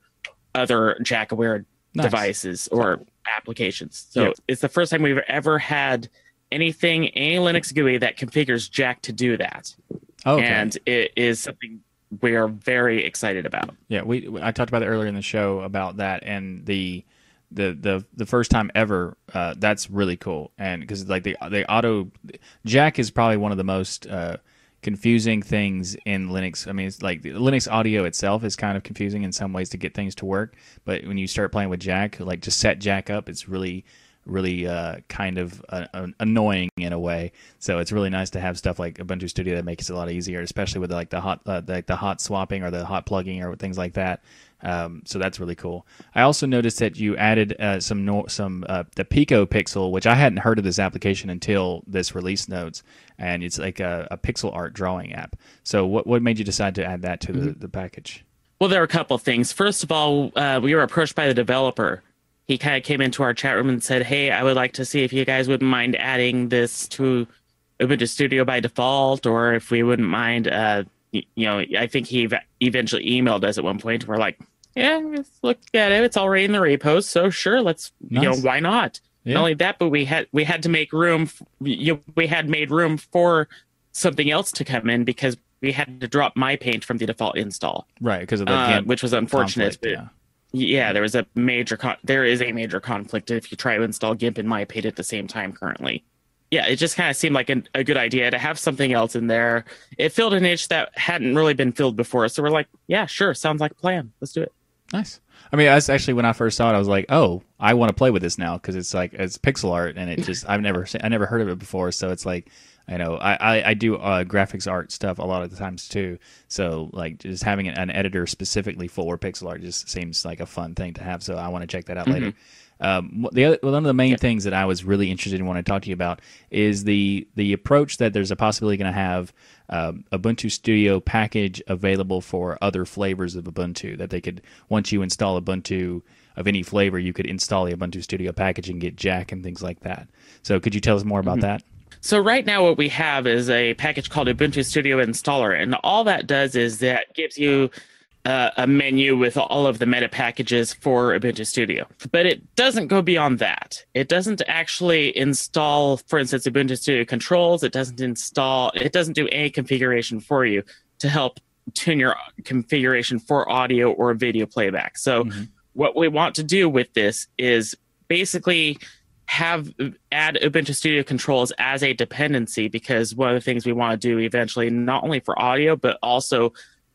other 0.56 0.98
Jack 1.02 1.32
aware 1.32 1.66
nice. 1.94 2.06
devices 2.06 2.68
or 2.70 3.02
applications. 3.28 4.08
So 4.10 4.26
yep. 4.26 4.34
it's 4.48 4.62
the 4.62 4.70
first 4.70 4.92
time 4.92 5.02
we've 5.02 5.18
ever 5.28 5.58
had 5.58 6.10
anything, 6.52 7.10
any 7.10 7.38
Linux 7.38 7.74
GUI 7.74 7.98
that 8.00 8.18
configures 8.18 8.70
Jack 8.70 9.02
to 9.04 9.12
do 9.12 9.38
that. 9.38 9.76
Okay. 10.26 10.46
And 10.46 10.78
it 10.86 11.12
is 11.16 11.40
something 11.40 11.82
we 12.22 12.36
are 12.36 12.48
very 12.48 13.06
excited 13.06 13.46
about. 13.46 13.76
Yeah, 13.88 14.04
we 14.04 14.28
I 14.42 14.52
talked 14.52 14.70
about 14.70 14.84
it 14.84 14.88
earlier 14.88 15.08
in 15.08 15.16
the 15.16 15.22
show 15.22 15.62
about 15.62 15.98
that 15.98 16.24
and 16.26 16.66
the 16.66 17.06
the 17.52 17.78
the 17.80 18.06
the 18.16 18.26
first 18.26 18.52
time 18.52 18.70
ever. 18.76 19.18
Uh, 19.34 19.56
that's 19.58 19.90
really 19.90 20.18
cool, 20.18 20.52
and 20.58 20.82
because 20.82 21.08
like 21.08 21.24
the 21.24 21.38
the 21.50 21.70
auto 21.72 22.12
Jack 22.66 23.00
is 23.00 23.12
probably 23.12 23.38
one 23.38 23.52
of 23.52 23.58
the 23.58 23.64
most 23.64 24.08
uh, 24.08 24.38
confusing 24.82 25.42
things 25.42 25.96
in 26.06 26.30
Linux. 26.30 26.68
I 26.68 26.72
mean, 26.72 26.88
it's 26.88 27.02
like 27.02 27.22
Linux 27.22 27.72
audio 27.72 28.04
itself 28.04 28.44
is 28.44 28.56
kind 28.56 28.76
of 28.76 28.84
confusing 28.84 29.24
in 29.24 29.32
some 29.32 29.54
ways 29.54 29.70
to 29.70 29.78
get 29.78 29.94
things 29.94 30.16
to 30.16 30.26
work. 30.26 30.56
But 30.86 31.06
when 31.06 31.18
you 31.18 31.28
start 31.28 31.52
playing 31.52 31.70
with 31.70 31.80
Jack, 31.80 32.20
like 32.20 32.42
just 32.42 32.60
set 32.60 32.80
Jack 32.80 33.10
up, 33.10 33.30
it's 33.30 33.48
really, 33.48 33.86
really 34.26 34.68
uh, 34.68 34.98
kind 35.08 35.38
of 35.38 35.64
uh, 35.70 36.08
annoying 36.20 36.70
in 36.78 36.94
a 36.94 37.00
way. 37.00 37.32
So 37.60 37.80
it's 37.80 37.92
really 37.92 38.10
nice 38.10 38.32
to 38.32 38.40
have 38.40 38.58
stuff 38.58 38.80
like 38.80 38.98
Ubuntu 38.98 39.30
Studio 39.30 39.56
that 39.56 39.66
makes 39.66 39.90
it 39.90 39.94
a 39.94 39.96
lot 39.96 40.10
easier, 40.10 40.42
especially 40.42 40.80
with 40.82 40.92
like 40.92 41.10
the 41.10 41.22
hot, 41.22 41.42
uh, 41.46 41.62
like 41.68 41.86
the 41.86 41.96
hot 41.96 42.20
swapping 42.20 42.64
or 42.64 42.72
the 42.72 42.86
hot 42.86 43.06
plugging 43.06 43.44
or 43.44 43.56
things 43.56 43.78
like 43.78 43.94
that. 43.94 44.22
Um, 44.64 45.02
so 45.06 45.20
that's 45.20 45.40
really 45.40 45.56
cool. 45.56 45.86
I 46.14 46.22
also 46.22 46.46
noticed 46.46 46.80
that 46.80 46.98
you 46.98 47.16
added 47.18 47.56
uh, 47.60 47.80
some 47.80 48.06
no, 48.06 48.26
some 48.28 48.66
uh, 48.70 48.84
the 48.96 49.06
PikoPixel, 49.06 49.92
which 49.92 50.06
I 50.06 50.16
hadn't 50.16 50.40
heard 50.40 50.58
of 50.58 50.64
this 50.64 50.80
application 50.80 51.30
until 51.30 51.84
this 51.88 52.14
release 52.14 52.48
notes, 52.48 52.84
and 53.18 53.44
it's 53.44 53.58
like 53.58 53.80
a, 53.80 54.08
a 54.12 54.18
pixel 54.18 54.54
art 54.54 54.74
drawing 54.74 55.14
app. 55.14 55.36
So 55.64 55.86
what 55.86 56.06
what 56.06 56.22
made 56.22 56.38
you 56.38 56.46
decide 56.46 56.76
to 56.76 56.86
add 56.86 57.02
that 57.02 57.22
to 57.22 57.34
mm-hmm. 57.34 57.46
the, 57.46 57.52
the 57.54 57.70
package? 57.70 58.24
Well, 58.60 58.70
there 58.70 58.82
are 58.82 58.86
a 58.86 58.88
couple 58.88 59.18
things. 59.18 59.52
First 59.52 59.84
of 59.84 59.92
all, 59.92 60.32
uh, 60.36 60.60
we 60.62 60.76
were 60.76 60.84
approached 60.84 61.16
by 61.16 61.28
the 61.28 61.34
developer. 61.34 62.04
He 62.48 62.58
kind 62.58 62.78
of 62.78 62.84
came 62.84 63.02
into 63.02 63.24
our 63.24 63.34
chat 63.34 63.56
room 63.56 63.70
and 63.70 63.84
said, 63.84 64.04
"Hey, 64.04 64.30
I 64.30 64.44
would 64.44 64.56
like 64.56 64.74
to 64.74 64.86
see 64.86 65.04
if 65.04 65.12
you 65.12 65.26
guys 65.26 65.48
wouldn't 65.48 65.70
mind 65.70 65.96
adding 65.96 66.50
this 66.50 66.88
to 66.90 67.28
Ubuntu 67.80 68.08
Studio 68.08 68.46
by 68.46 68.60
default, 68.60 69.26
or 69.26 69.54
if 69.54 69.72
we 69.72 69.82
wouldn't 69.82 70.08
mind." 70.08 70.48
Uh, 70.48 70.84
you 71.12 71.46
know, 71.46 71.60
I 71.78 71.88
think 71.88 72.08
he 72.08 72.30
eventually 72.62 73.06
emailed 73.06 73.44
us 73.44 73.58
at 73.58 73.64
one 73.64 73.80
point. 73.80 74.08
We're 74.08 74.18
like, 74.18 74.40
yeah, 74.76 75.02
let's 75.04 75.30
look 75.42 75.60
at 75.74 75.92
it. 75.92 76.04
It's 76.04 76.18
already 76.18 76.46
in 76.46 76.52
the 76.52 76.62
repos, 76.62 77.08
so 77.08 77.30
sure, 77.30 77.62
let's 77.62 77.92
nice. 78.02 78.24
you 78.24 78.30
know 78.30 78.38
why 78.38 78.60
not? 78.60 79.00
Yeah. 79.24 79.36
Not 79.36 79.40
only 79.42 79.54
that, 79.56 79.80
but 79.80 79.90
we 79.90 80.06
had 80.06 80.28
we 80.32 80.44
had 80.44 80.64
to 80.64 80.70
make 80.70 80.94
room. 80.94 81.30
You 81.60 82.00
we 82.16 82.28
had 82.28 82.50
made 82.50 82.72
room 82.72 82.98
for 82.98 83.48
something 83.92 84.32
else 84.32 84.52
to 84.54 84.66
come 84.66 84.90
in 84.90 85.04
because 85.04 85.38
we 85.62 85.72
had 85.72 86.02
to 86.02 86.08
drop 86.08 86.36
MyPaint 86.36 86.84
from 86.84 86.98
the 86.98 87.06
default 87.06 87.38
install. 87.38 87.88
Right, 88.00 88.22
because 88.22 88.42
of 88.42 88.48
the 88.48 88.54
uh, 88.54 88.82
which 88.82 89.04
was 89.04 89.14
unfortunate. 89.14 89.80
Conflict, 89.82 90.12
yeah. 90.54 90.78
yeah, 90.86 90.94
there 90.94 91.04
was 91.04 91.16
a 91.16 91.26
major 91.36 91.78
con- 91.78 91.98
there 92.04 92.26
is 92.26 92.42
a 92.42 92.52
major 92.52 92.80
conflict 92.80 93.30
if 93.30 93.52
you 93.52 93.58
try 93.58 93.78
to 93.78 93.84
install 93.84 94.16
GIMP 94.16 94.40
and 94.40 94.50
MyPaint 94.50 94.86
at 94.86 94.96
the 94.96 95.04
same 95.04 95.28
time 95.28 95.54
currently. 95.54 96.04
Yeah, 96.50 96.66
it 96.66 96.78
just 96.78 96.98
kind 96.98 97.10
of 97.10 97.16
seemed 97.16 97.34
like 97.34 97.50
a, 97.50 97.64
a 97.74 97.84
good 97.84 97.96
idea 97.96 98.30
to 98.30 98.38
have 98.38 98.60
something 98.60 98.92
else 98.92 99.16
in 99.16 99.28
there. 99.28 99.64
It 99.98 100.10
filled 100.10 100.34
a 100.34 100.40
niche 100.40 100.68
that 100.68 100.98
hadn't 100.98 101.36
really 101.36 101.54
been 101.54 101.72
filled 101.72 101.96
before, 101.96 102.28
so 102.28 102.44
we're 102.44 102.50
like, 102.50 102.68
yeah, 102.88 103.06
sure, 103.06 103.34
sounds 103.34 103.62
like 103.62 103.72
a 103.72 103.76
plan. 103.76 104.12
Let's 104.20 104.34
do 104.34 104.42
it. 104.42 104.52
Nice. 104.94 105.20
I 105.52 105.56
mean, 105.56 105.68
that's 105.68 105.90
actually 105.90 106.16
when 106.16 106.26
I 106.26 106.34
first 106.34 106.58
saw 106.58 106.70
it, 106.70 106.76
I 106.76 106.80
was 106.80 106.88
like, 106.88 107.06
"Oh, 107.10 107.44
I 107.60 107.74
want 107.74 107.90
to 107.90 107.96
play 107.96 108.12
with 108.12 108.22
this 108.22 108.38
now" 108.38 108.58
because 108.58 108.76
it's 108.76 108.94
like 108.94 109.14
it's 109.14 109.38
pixel 109.38 109.72
art, 109.72 109.98
and 109.98 110.10
it 110.10 110.24
just 110.24 110.48
I've 110.50 110.62
never 110.62 110.88
I 111.02 111.08
never 111.10 111.26
heard 111.26 111.42
of 111.42 111.50
it 111.50 111.60
before, 111.60 111.92
so 111.92 112.12
it's 112.12 112.26
like 112.26 112.50
I 112.88 112.98
know 112.98 113.16
I 113.16 113.34
I, 113.34 113.70
I 113.70 113.74
do 113.74 113.96
uh, 113.96 114.24
graphics 114.24 114.70
art 114.70 114.92
stuff 114.92 115.20
a 115.20 115.24
lot 115.24 115.44
of 115.44 115.50
the 115.50 115.58
times 115.58 115.88
too. 115.88 116.18
So 116.48 116.90
like 116.94 117.20
just 117.20 117.44
having 117.44 117.68
an, 117.68 117.92
editor 117.92 118.28
specifically 118.28 118.88
for 118.88 119.18
pixel 119.18 119.50
art 119.50 119.62
just 119.62 119.90
seems 119.90 120.26
like 120.26 120.40
a 120.40 120.46
fun 120.46 120.76
thing 120.76 120.94
to 120.96 121.04
have. 121.04 121.24
So 121.24 121.36
I 121.36 121.50
want 121.50 121.64
to 121.64 121.68
check 121.68 121.86
that 121.86 121.98
out 121.98 122.06
mm-hmm. 122.06 122.14
later. 122.14 122.34
Um, 122.82 123.28
the 123.32 123.46
other, 123.46 123.60
one 123.62 123.76
of 123.76 123.84
the 123.84 123.94
main 123.94 124.12
yeah. 124.12 124.18
things 124.18 124.44
that 124.44 124.54
I 124.54 124.66
was 124.66 124.84
really 124.84 125.12
interested 125.12 125.40
in 125.40 125.46
want 125.46 125.64
to 125.64 125.70
talk 125.70 125.84
to 125.84 125.90
you 125.90 125.94
about 125.94 126.20
is 126.50 126.84
the 126.84 127.28
the 127.36 127.54
approach 127.54 127.98
that 127.98 128.14
there's 128.14 128.32
a 128.32 128.36
possibility 128.36 128.78
going 128.78 128.92
to 128.92 129.00
have 129.00 129.32
um, 129.70 130.04
Ubuntu 130.12 130.52
Studio 130.52 131.00
package 131.00 131.62
available 131.68 132.22
for 132.22 132.58
other 132.62 132.86
flavors 132.86 133.36
of 133.36 133.46
Ubuntu 133.46 133.98
that 133.98 134.10
they 134.10 134.20
could 134.20 134.42
once 134.68 134.92
you 134.92 135.04
install 135.04 135.40
Ubuntu 135.40 136.02
of 136.36 136.48
any 136.48 136.64
flavor 136.64 136.98
you 136.98 137.14
could 137.14 137.28
install 137.28 137.66
the 137.66 137.74
Ubuntu 137.74 138.02
Studio 138.02 138.32
package 138.32 138.70
and 138.70 138.82
get 138.82 138.96
Jack 138.96 139.32
and 139.32 139.44
things 139.44 139.62
like 139.62 139.82
that. 139.82 140.08
So 140.42 140.60
could 140.60 140.74
you 140.74 140.82
tell 140.82 140.96
us 140.98 141.04
more 141.04 141.20
about 141.20 141.38
mm-hmm. 141.38 141.42
that? 141.42 141.64
So 142.00 142.18
right 142.18 142.46
now 142.46 142.64
what 142.64 142.78
we 142.78 142.90
have 142.90 143.28
is 143.28 143.50
a 143.50 143.76
package 143.76 144.10
called 144.10 144.28
Ubuntu 144.28 144.66
Studio 144.66 144.98
Installer 144.98 145.60
and 145.60 145.76
all 145.84 146.04
that 146.06 146.26
does 146.26 146.56
is 146.56 146.80
that 146.80 147.14
gives 147.14 147.38
you 147.38 147.70
uh, 148.26 148.52
a 148.58 148.68
menu 148.68 149.18
with 149.18 149.38
all 149.38 149.66
of 149.66 149.80
the 149.80 149.86
meta 149.86 150.08
packages 150.08 150.74
for 150.74 151.18
Ubuntu 151.18 151.46
Studio. 151.46 151.88
But 152.12 152.26
it 152.26 152.56
doesn't 152.56 152.88
go 152.88 153.02
beyond 153.02 153.40
that. 153.40 153.84
It 153.94 154.10
doesn't 154.10 154.42
actually 154.48 155.16
install, 155.18 155.98
for 155.98 156.20
instance, 156.20 156.46
Ubuntu 156.46 156.78
Studio 156.78 157.04
controls. 157.06 157.64
It 157.64 157.74
doesn't 157.74 158.00
install, 158.00 158.72
it 158.76 158.94
doesn't 158.94 159.14
do 159.14 159.28
any 159.30 159.50
configuration 159.50 160.20
for 160.20 160.46
you 160.46 160.64
to 161.00 161.10
help 161.10 161.40
tune 161.74 162.00
your 162.00 162.16
configuration 162.44 163.20
for 163.20 163.50
audio 163.50 163.92
or 163.92 164.14
video 164.14 164.46
playback. 164.46 164.98
So, 164.98 165.24
mm-hmm. 165.24 165.44
what 165.74 165.96
we 165.96 166.08
want 166.08 166.36
to 166.36 166.44
do 166.44 166.70
with 166.70 166.94
this 166.94 167.28
is 167.38 167.76
basically 168.08 168.78
have 169.26 169.74
add 170.12 170.38
Ubuntu 170.44 170.76
Studio 170.76 171.04
controls 171.04 171.54
as 171.58 171.84
a 171.84 171.94
dependency 171.94 172.68
because 172.68 173.16
one 173.16 173.30
of 173.30 173.36
the 173.36 173.42
things 173.42 173.66
we 173.66 173.72
want 173.72 174.00
to 174.00 174.08
do 174.08 174.20
eventually, 174.20 174.70
not 174.70 175.06
only 175.06 175.22
for 175.22 175.40
audio, 175.42 175.76
but 175.78 175.98
also 176.04 176.52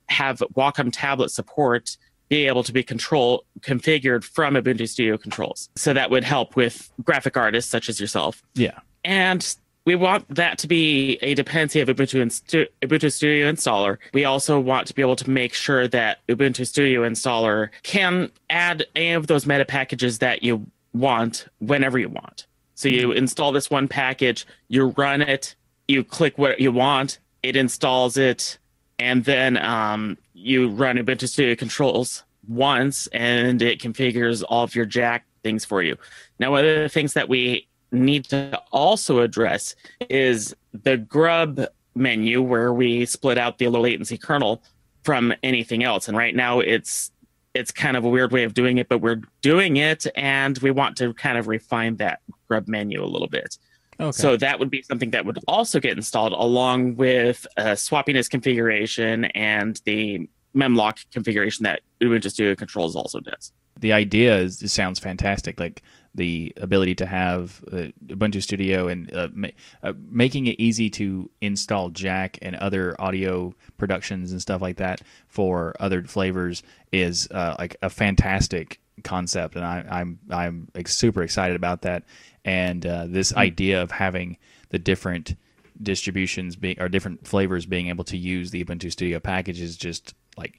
have 0.09 0.39
Wacom 0.55 0.91
tablet 0.93 1.31
support 1.31 1.97
be 2.29 2.47
able 2.47 2.63
to 2.65 2.73
be 2.73 2.83
control 2.83 3.45
configured 3.61 4.25
from 4.25 4.55
Ubuntu 4.55 4.89
Studio 4.89 5.17
controls. 5.17 5.69
So 5.77 5.93
that 5.93 6.11
would 6.11 6.25
help 6.25 6.57
with 6.57 6.91
graphic 7.05 7.37
artists 7.37 7.71
such 7.71 7.89
as 7.89 8.01
yourself. 8.01 8.43
Yeah. 8.55 8.81
And 9.05 9.57
we 9.85 9.95
want 9.95 10.35
that 10.35 10.59
to 10.59 10.67
be 10.67 11.19
a 11.23 11.35
dependency 11.35 11.81
of 11.81 11.89
Ubuntu, 11.89 12.21
Instu- 12.21 12.67
Ubuntu 12.83 13.13
Studio 13.13 13.51
Installer. 13.51 13.99
We 14.13 14.25
also 14.25 14.59
want 14.59 14.89
to 14.89 14.95
be 14.95 15.03
able 15.03 15.15
to 15.17 15.31
make 15.31 15.55
sure 15.55 15.87
that 15.89 16.27
Ubuntu 16.29 16.67
Studio 16.67 17.09
Installer 17.09 17.69
can 17.85 18.31
add 18.51 18.85
any 18.97 19.13
of 19.13 19.29
those 19.29 19.47
meta 19.47 19.65
packages 19.65 20.19
that 20.19 20.43
you 20.43 20.67
want 20.93 21.47
whenever 21.61 21.99
you 21.99 22.09
want. 22.09 22.47
So 22.75 22.89
you 22.89 23.13
install 23.13 23.53
this 23.53 23.71
one 23.71 23.87
package, 23.89 24.47
you 24.69 24.89
run 24.99 25.23
it, 25.23 25.55
you 25.89 26.03
click 26.03 26.37
what 26.37 26.61
you 26.61 26.73
want, 26.73 27.21
it 27.43 27.57
installs 27.57 28.17
it, 28.17 28.59
and 28.99 29.25
then 29.25 29.57
um, 29.59 30.19
you 30.35 30.69
run 30.69 30.97
Ubuntu 30.97 31.29
Studio 31.29 31.55
controls 31.55 32.25
once, 32.49 33.07
and 33.09 33.61
it 33.61 33.81
configures 33.81 34.43
all 34.49 34.65
of 34.65 34.75
your 34.75 34.87
Jack 34.87 35.27
things 35.43 35.65
for 35.65 35.83
you. 35.83 35.97
Now, 36.39 36.53
one 36.53 36.65
of 36.65 36.77
the 36.77 36.89
things 36.89 37.13
that 37.15 37.29
we 37.29 37.69
need 37.93 38.25
to 38.27 38.61
also 38.73 39.21
address 39.21 39.75
is 40.09 40.55
the 40.73 40.97
grub 40.97 41.67
menu 41.95 42.43
where 42.43 42.73
we 42.73 43.07
split 43.07 43.39
out 43.39 43.59
the 43.59 43.69
low 43.69 43.81
latency 43.81 44.19
kernel 44.19 44.63
from 45.05 45.33
anything 45.43 45.83
else. 45.83 46.09
And 46.09 46.17
right 46.17 46.35
now, 46.35 46.61
it's 46.61 47.11
it's 47.55 47.71
kind 47.71 47.97
of 47.97 48.05
a 48.05 48.09
weird 48.09 48.33
way 48.33 48.45
of 48.45 48.53
doing 48.53 48.77
it, 48.77 48.89
but 48.89 48.99
we're 48.99 49.23
doing 49.41 49.79
it, 49.79 50.07
and 50.15 50.59
we 50.59 50.71
want 50.71 50.97
to 50.99 51.15
kind 51.15 51.39
of 51.39 51.49
refine 51.49 51.97
that 51.97 52.21
grub 52.49 52.69
menu 52.69 53.03
a 53.03 53.07
little 53.07 53.29
bit. 53.29 53.57
Okay. 53.99 54.13
So 54.13 54.37
that 54.37 54.59
would 54.59 54.71
be 54.71 54.83
something 54.83 55.11
that 55.11 55.25
would 55.25 55.39
also 55.49 55.81
get 55.81 55.97
installed 55.97 56.33
along 56.33 56.97
with 56.97 57.47
uh, 57.57 57.73
swappiness 57.73 58.29
configuration 58.29 59.27
and 59.27 59.81
the 59.85 60.29
memlock 60.55 61.05
configuration 61.13 61.65
that 61.65 61.81
Ubuntu 62.01 62.31
Studio 62.31 62.55
Controls 62.55 62.97
also 62.97 63.21
does. 63.21 63.53
The 63.79 63.93
idea 63.93 64.39
is 64.39 64.63
it 64.63 64.69
sounds 64.69 64.99
fantastic. 64.99 65.61
Like 65.61 65.83
the 66.15 66.53
ability 66.57 66.95
to 66.95 67.07
have 67.07 67.63
uh, 67.71 67.89
Ubuntu 68.07 68.43
Studio 68.43 68.89
and 68.89 69.15
uh, 69.15 69.29
ma- 69.33 69.49
uh, 69.83 69.93
making 70.11 70.47
it 70.47 70.59
easy 70.59 70.89
to 70.91 71.31
install 71.43 71.91
Jack 71.91 72.39
and 72.41 72.57
other 72.57 72.99
audio 72.99 73.55
productions 73.77 74.33
and 74.33 74.41
stuff 74.41 74.63
like 74.63 74.79
that 74.79 75.03
for 75.29 75.75
other 75.79 76.03
flavors 76.05 76.63
is 76.91 77.29
uh, 77.31 77.55
like 77.59 77.77
a 77.83 77.91
fantastic 77.91 78.81
concept, 79.05 79.57
and 79.57 79.65
I, 79.65 79.81
am 79.81 79.87
I'm, 79.91 80.19
I'm 80.31 80.69
like 80.75 80.89
super 80.89 81.23
excited 81.23 81.55
about 81.55 81.83
that. 81.83 82.05
And 82.47 82.87
uh, 82.87 83.07
this 83.09 83.31
mm-hmm. 83.31 83.41
idea 83.41 83.83
of 83.83 83.91
having 83.91 84.39
the 84.71 84.79
different 84.79 85.37
distributions 85.83 86.57
being 86.57 86.81
or 86.81 86.89
different 86.89 87.27
flavors 87.27 87.67
being 87.67 87.89
able 87.89 88.05
to 88.05 88.17
use 88.17 88.51
the 88.51 88.65
Ubuntu 88.65 88.91
Studio 88.91 89.21
package 89.21 89.61
is 89.61 89.77
just 89.77 90.15
like 90.39 90.59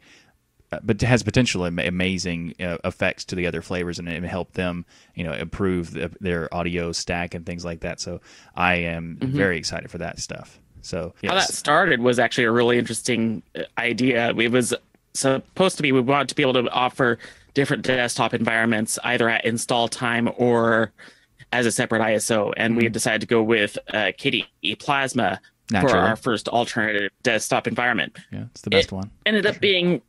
uh, 0.71 0.79
but 0.83 0.99
has 1.01 1.23
potential 1.23 1.63
amazing 1.65 2.53
uh, 2.59 2.77
effects 2.83 3.23
to 3.23 3.35
the 3.35 3.47
other 3.47 3.61
flavors 3.61 3.99
and, 3.99 4.09
and 4.09 4.25
help 4.25 4.51
them, 4.51 4.85
you 5.15 5.23
know, 5.23 5.31
improve 5.31 5.91
the, 5.91 6.11
their 6.19 6.53
audio 6.53 6.91
stack 6.91 7.33
and 7.33 7.45
things 7.45 7.63
like 7.63 7.79
that. 7.79 8.01
So 8.01 8.19
I 8.53 8.75
am 8.75 9.17
mm-hmm. 9.17 9.35
very 9.35 9.57
excited 9.57 9.89
for 9.89 9.97
that 9.99 10.19
stuff. 10.19 10.59
So 10.81 11.13
yes. 11.21 11.31
how 11.31 11.39
that 11.39 11.53
started 11.53 12.01
was 12.01 12.19
actually 12.19 12.43
a 12.43 12.51
really 12.51 12.77
interesting 12.77 13.43
uh, 13.55 13.61
idea. 13.77 14.29
It 14.31 14.51
was 14.51 14.73
supposed 15.13 15.77
to 15.77 15.83
be 15.83 15.93
we 15.93 16.01
wanted 16.01 16.29
to 16.29 16.35
be 16.35 16.43
able 16.43 16.53
to 16.53 16.69
offer 16.69 17.17
different 17.53 17.83
desktop 17.83 18.33
environments 18.33 18.99
either 19.05 19.29
at 19.29 19.45
install 19.45 19.87
time 19.87 20.29
or 20.37 20.91
as 21.51 21.65
a 21.65 21.71
separate 21.71 22.01
ISO, 22.01 22.53
and 22.57 22.73
mm-hmm. 22.73 22.83
we 22.83 22.89
decided 22.89 23.21
to 23.21 23.27
go 23.27 23.41
with 23.41 23.77
uh, 23.89 24.11
KDE 24.17 24.79
Plasma 24.79 25.39
Naturally. 25.71 25.93
for 25.93 25.99
our 25.99 26.15
first 26.15 26.47
alternative 26.49 27.11
desktop 27.23 27.67
environment. 27.67 28.17
Yeah, 28.31 28.45
it's 28.51 28.61
the 28.61 28.69
best 28.69 28.87
it 28.87 28.91
one. 28.93 29.11
Ended 29.25 29.45
up 29.45 29.59
being 29.59 30.01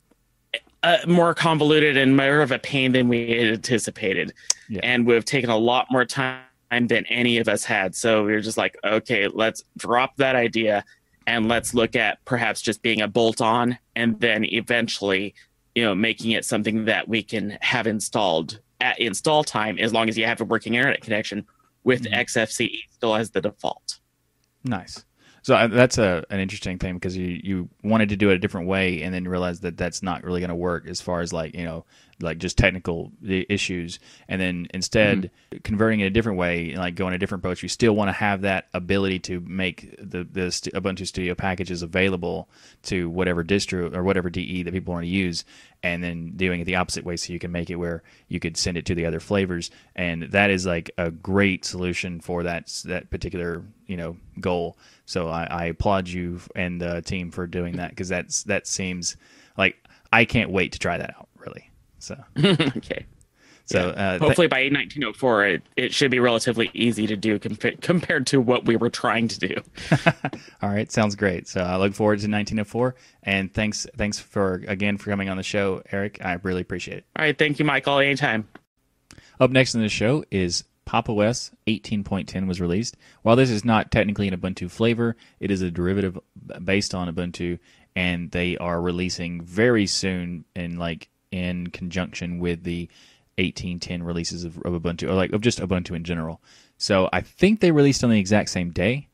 uh, 0.82 0.98
more 1.06 1.34
convoluted 1.34 1.96
and 1.96 2.16
more 2.16 2.40
of 2.40 2.52
a 2.52 2.58
pain 2.58 2.92
than 2.92 3.08
we 3.08 3.30
had 3.30 3.48
anticipated, 3.54 4.32
yeah. 4.68 4.80
and 4.82 5.06
we've 5.06 5.24
taken 5.24 5.50
a 5.50 5.56
lot 5.56 5.86
more 5.90 6.04
time 6.04 6.42
than 6.70 7.06
any 7.06 7.38
of 7.38 7.48
us 7.48 7.64
had. 7.64 7.94
So 7.94 8.24
we 8.24 8.32
were 8.32 8.40
just 8.40 8.58
like, 8.58 8.76
okay, 8.84 9.28
let's 9.28 9.64
drop 9.76 10.16
that 10.16 10.36
idea 10.36 10.84
and 11.26 11.48
let's 11.48 11.74
look 11.74 11.96
at 11.96 12.24
perhaps 12.24 12.62
just 12.62 12.82
being 12.82 13.00
a 13.00 13.08
bolt 13.08 13.40
on, 13.40 13.78
and 13.96 14.18
then 14.20 14.44
eventually, 14.44 15.34
you 15.74 15.84
know, 15.84 15.94
making 15.94 16.32
it 16.32 16.44
something 16.44 16.86
that 16.86 17.08
we 17.08 17.22
can 17.22 17.58
have 17.60 17.86
installed 17.86 18.60
at 18.80 18.98
install 19.00 19.44
time 19.44 19.78
as 19.78 19.92
long 19.92 20.08
as 20.08 20.16
you 20.16 20.24
have 20.26 20.40
a 20.40 20.44
working 20.44 20.74
internet 20.74 21.00
connection 21.00 21.46
with 21.84 22.02
mm-hmm. 22.02 22.14
XFCE 22.14 22.80
still 22.90 23.14
as 23.14 23.30
the 23.30 23.40
default. 23.40 23.98
Nice. 24.64 25.04
So 25.42 25.54
uh, 25.54 25.66
that's 25.68 25.98
a 25.98 26.24
an 26.30 26.40
interesting 26.40 26.78
thing 26.78 26.94
because 26.94 27.16
you 27.16 27.40
you 27.42 27.68
wanted 27.82 28.10
to 28.10 28.16
do 28.16 28.30
it 28.30 28.34
a 28.34 28.38
different 28.38 28.66
way 28.66 29.02
and 29.02 29.14
then 29.14 29.26
realized 29.26 29.62
that 29.62 29.76
that's 29.76 30.02
not 30.02 30.22
really 30.22 30.40
going 30.40 30.50
to 30.50 30.56
work 30.56 30.86
as 30.86 31.00
far 31.00 31.20
as 31.20 31.32
like 31.32 31.54
you 31.54 31.64
know 31.64 31.86
like 32.20 32.38
just 32.38 32.58
technical 32.58 33.12
issues. 33.22 33.98
And 34.28 34.40
then 34.40 34.66
instead 34.74 35.30
mm-hmm. 35.50 35.58
converting 35.62 36.00
it 36.00 36.06
a 36.06 36.10
different 36.10 36.38
way 36.38 36.74
like 36.76 36.94
going 36.94 37.14
a 37.14 37.18
different 37.18 37.42
approach 37.42 37.62
you 37.62 37.68
still 37.68 37.94
want 37.94 38.08
to 38.08 38.12
have 38.12 38.42
that 38.42 38.66
ability 38.74 39.18
to 39.18 39.40
make 39.40 39.94
the 39.98 40.24
the 40.24 40.48
ubuntu 40.74 41.06
studio 41.06 41.34
packages 41.34 41.82
available 41.82 42.48
to 42.82 43.08
whatever 43.08 43.44
distro 43.44 43.94
or 43.94 44.02
whatever 44.02 44.30
de 44.30 44.62
that 44.62 44.72
people 44.72 44.92
want 44.92 45.04
to 45.04 45.08
use 45.08 45.44
and 45.82 46.02
then 46.02 46.32
doing 46.36 46.60
it 46.60 46.64
the 46.64 46.76
opposite 46.76 47.04
way 47.04 47.16
so 47.16 47.32
you 47.32 47.38
can 47.38 47.52
make 47.52 47.70
it 47.70 47.76
where 47.76 48.02
you 48.28 48.40
could 48.40 48.56
send 48.56 48.76
it 48.76 48.84
to 48.86 48.94
the 48.94 49.06
other 49.06 49.20
flavors. 49.20 49.70
And 49.94 50.24
that 50.24 50.50
is 50.50 50.66
like 50.66 50.90
a 50.98 51.10
great 51.10 51.64
solution 51.64 52.20
for 52.20 52.42
that 52.42 52.66
that 52.84 53.10
particular 53.10 53.62
you 53.86 53.96
know 53.96 54.16
goal. 54.40 54.76
So 55.06 55.28
i, 55.28 55.44
I 55.44 55.64
applaud 55.66 56.08
you 56.08 56.40
and 56.54 56.80
the 56.80 57.02
team 57.02 57.30
for 57.30 57.46
doing 57.46 57.76
that 57.76 57.90
because 57.90 58.08
that's 58.08 58.42
that 58.44 58.66
seems 58.66 59.16
like 59.56 59.76
i 60.12 60.24
can't 60.24 60.50
wait 60.50 60.72
to 60.72 60.78
try 60.78 60.98
that 60.98 61.14
out 61.18 61.27
so 61.98 62.16
okay. 62.38 63.06
So 63.68 63.92
yeah. 63.94 64.12
uh, 64.12 64.18
hopefully 64.18 64.46
by 64.46 64.60
1904, 64.60 65.46
it, 65.46 65.62
it 65.76 65.94
should 65.94 66.10
be 66.10 66.20
relatively 66.20 66.70
easy 66.72 67.06
to 67.06 67.16
do 67.16 67.38
comp- 67.38 67.82
compared 67.82 68.26
to 68.28 68.40
what 68.40 68.64
we 68.64 68.76
were 68.76 68.88
trying 68.88 69.28
to 69.28 69.38
do. 69.38 69.54
All 70.62 70.70
right, 70.70 70.90
sounds 70.90 71.14
great. 71.14 71.46
So 71.48 71.60
I 71.60 71.76
look 71.76 71.92
forward 71.92 72.20
to 72.20 72.30
1904, 72.30 72.94
and 73.24 73.52
thanks 73.52 73.86
thanks 73.96 74.18
for 74.18 74.62
again 74.66 74.96
for 74.96 75.10
coming 75.10 75.28
on 75.28 75.36
the 75.36 75.42
show, 75.42 75.82
Eric. 75.92 76.18
I 76.24 76.38
really 76.42 76.62
appreciate 76.62 76.98
it. 76.98 77.04
All 77.16 77.24
right, 77.24 77.36
thank 77.36 77.58
you, 77.58 77.66
Michael. 77.66 77.98
Anytime. 77.98 78.48
Up 79.38 79.50
next 79.50 79.74
in 79.74 79.82
the 79.82 79.88
show 79.88 80.24
is 80.30 80.64
Pop! 80.88 81.10
OS 81.10 81.50
18.10 81.66 82.48
was 82.48 82.62
released. 82.62 82.96
While 83.20 83.36
this 83.36 83.50
is 83.50 83.62
not 83.62 83.90
technically 83.90 84.26
an 84.26 84.34
Ubuntu 84.34 84.70
flavor, 84.70 85.16
it 85.38 85.50
is 85.50 85.60
a 85.60 85.70
derivative 85.70 86.18
based 86.64 86.94
on 86.94 87.14
Ubuntu, 87.14 87.58
and 87.94 88.30
they 88.30 88.56
are 88.56 88.80
releasing 88.80 89.42
very 89.42 89.86
soon 89.86 90.46
in 90.56 90.78
like 90.78 91.10
in 91.30 91.68
conjunction 91.68 92.38
with 92.38 92.64
the 92.64 92.88
1810 93.36 94.02
releases 94.02 94.44
of, 94.44 94.58
of 94.58 94.82
Ubuntu, 94.82 95.08
or 95.08 95.14
like 95.14 95.32
of 95.32 95.40
just 95.40 95.60
Ubuntu 95.60 95.94
in 95.94 96.04
general. 96.04 96.40
So 96.76 97.08
I 97.12 97.20
think 97.20 97.60
they 97.60 97.70
released 97.70 98.02
on 98.04 98.10
the 98.10 98.18
exact 98.18 98.50
same 98.50 98.70
day. 98.70 99.08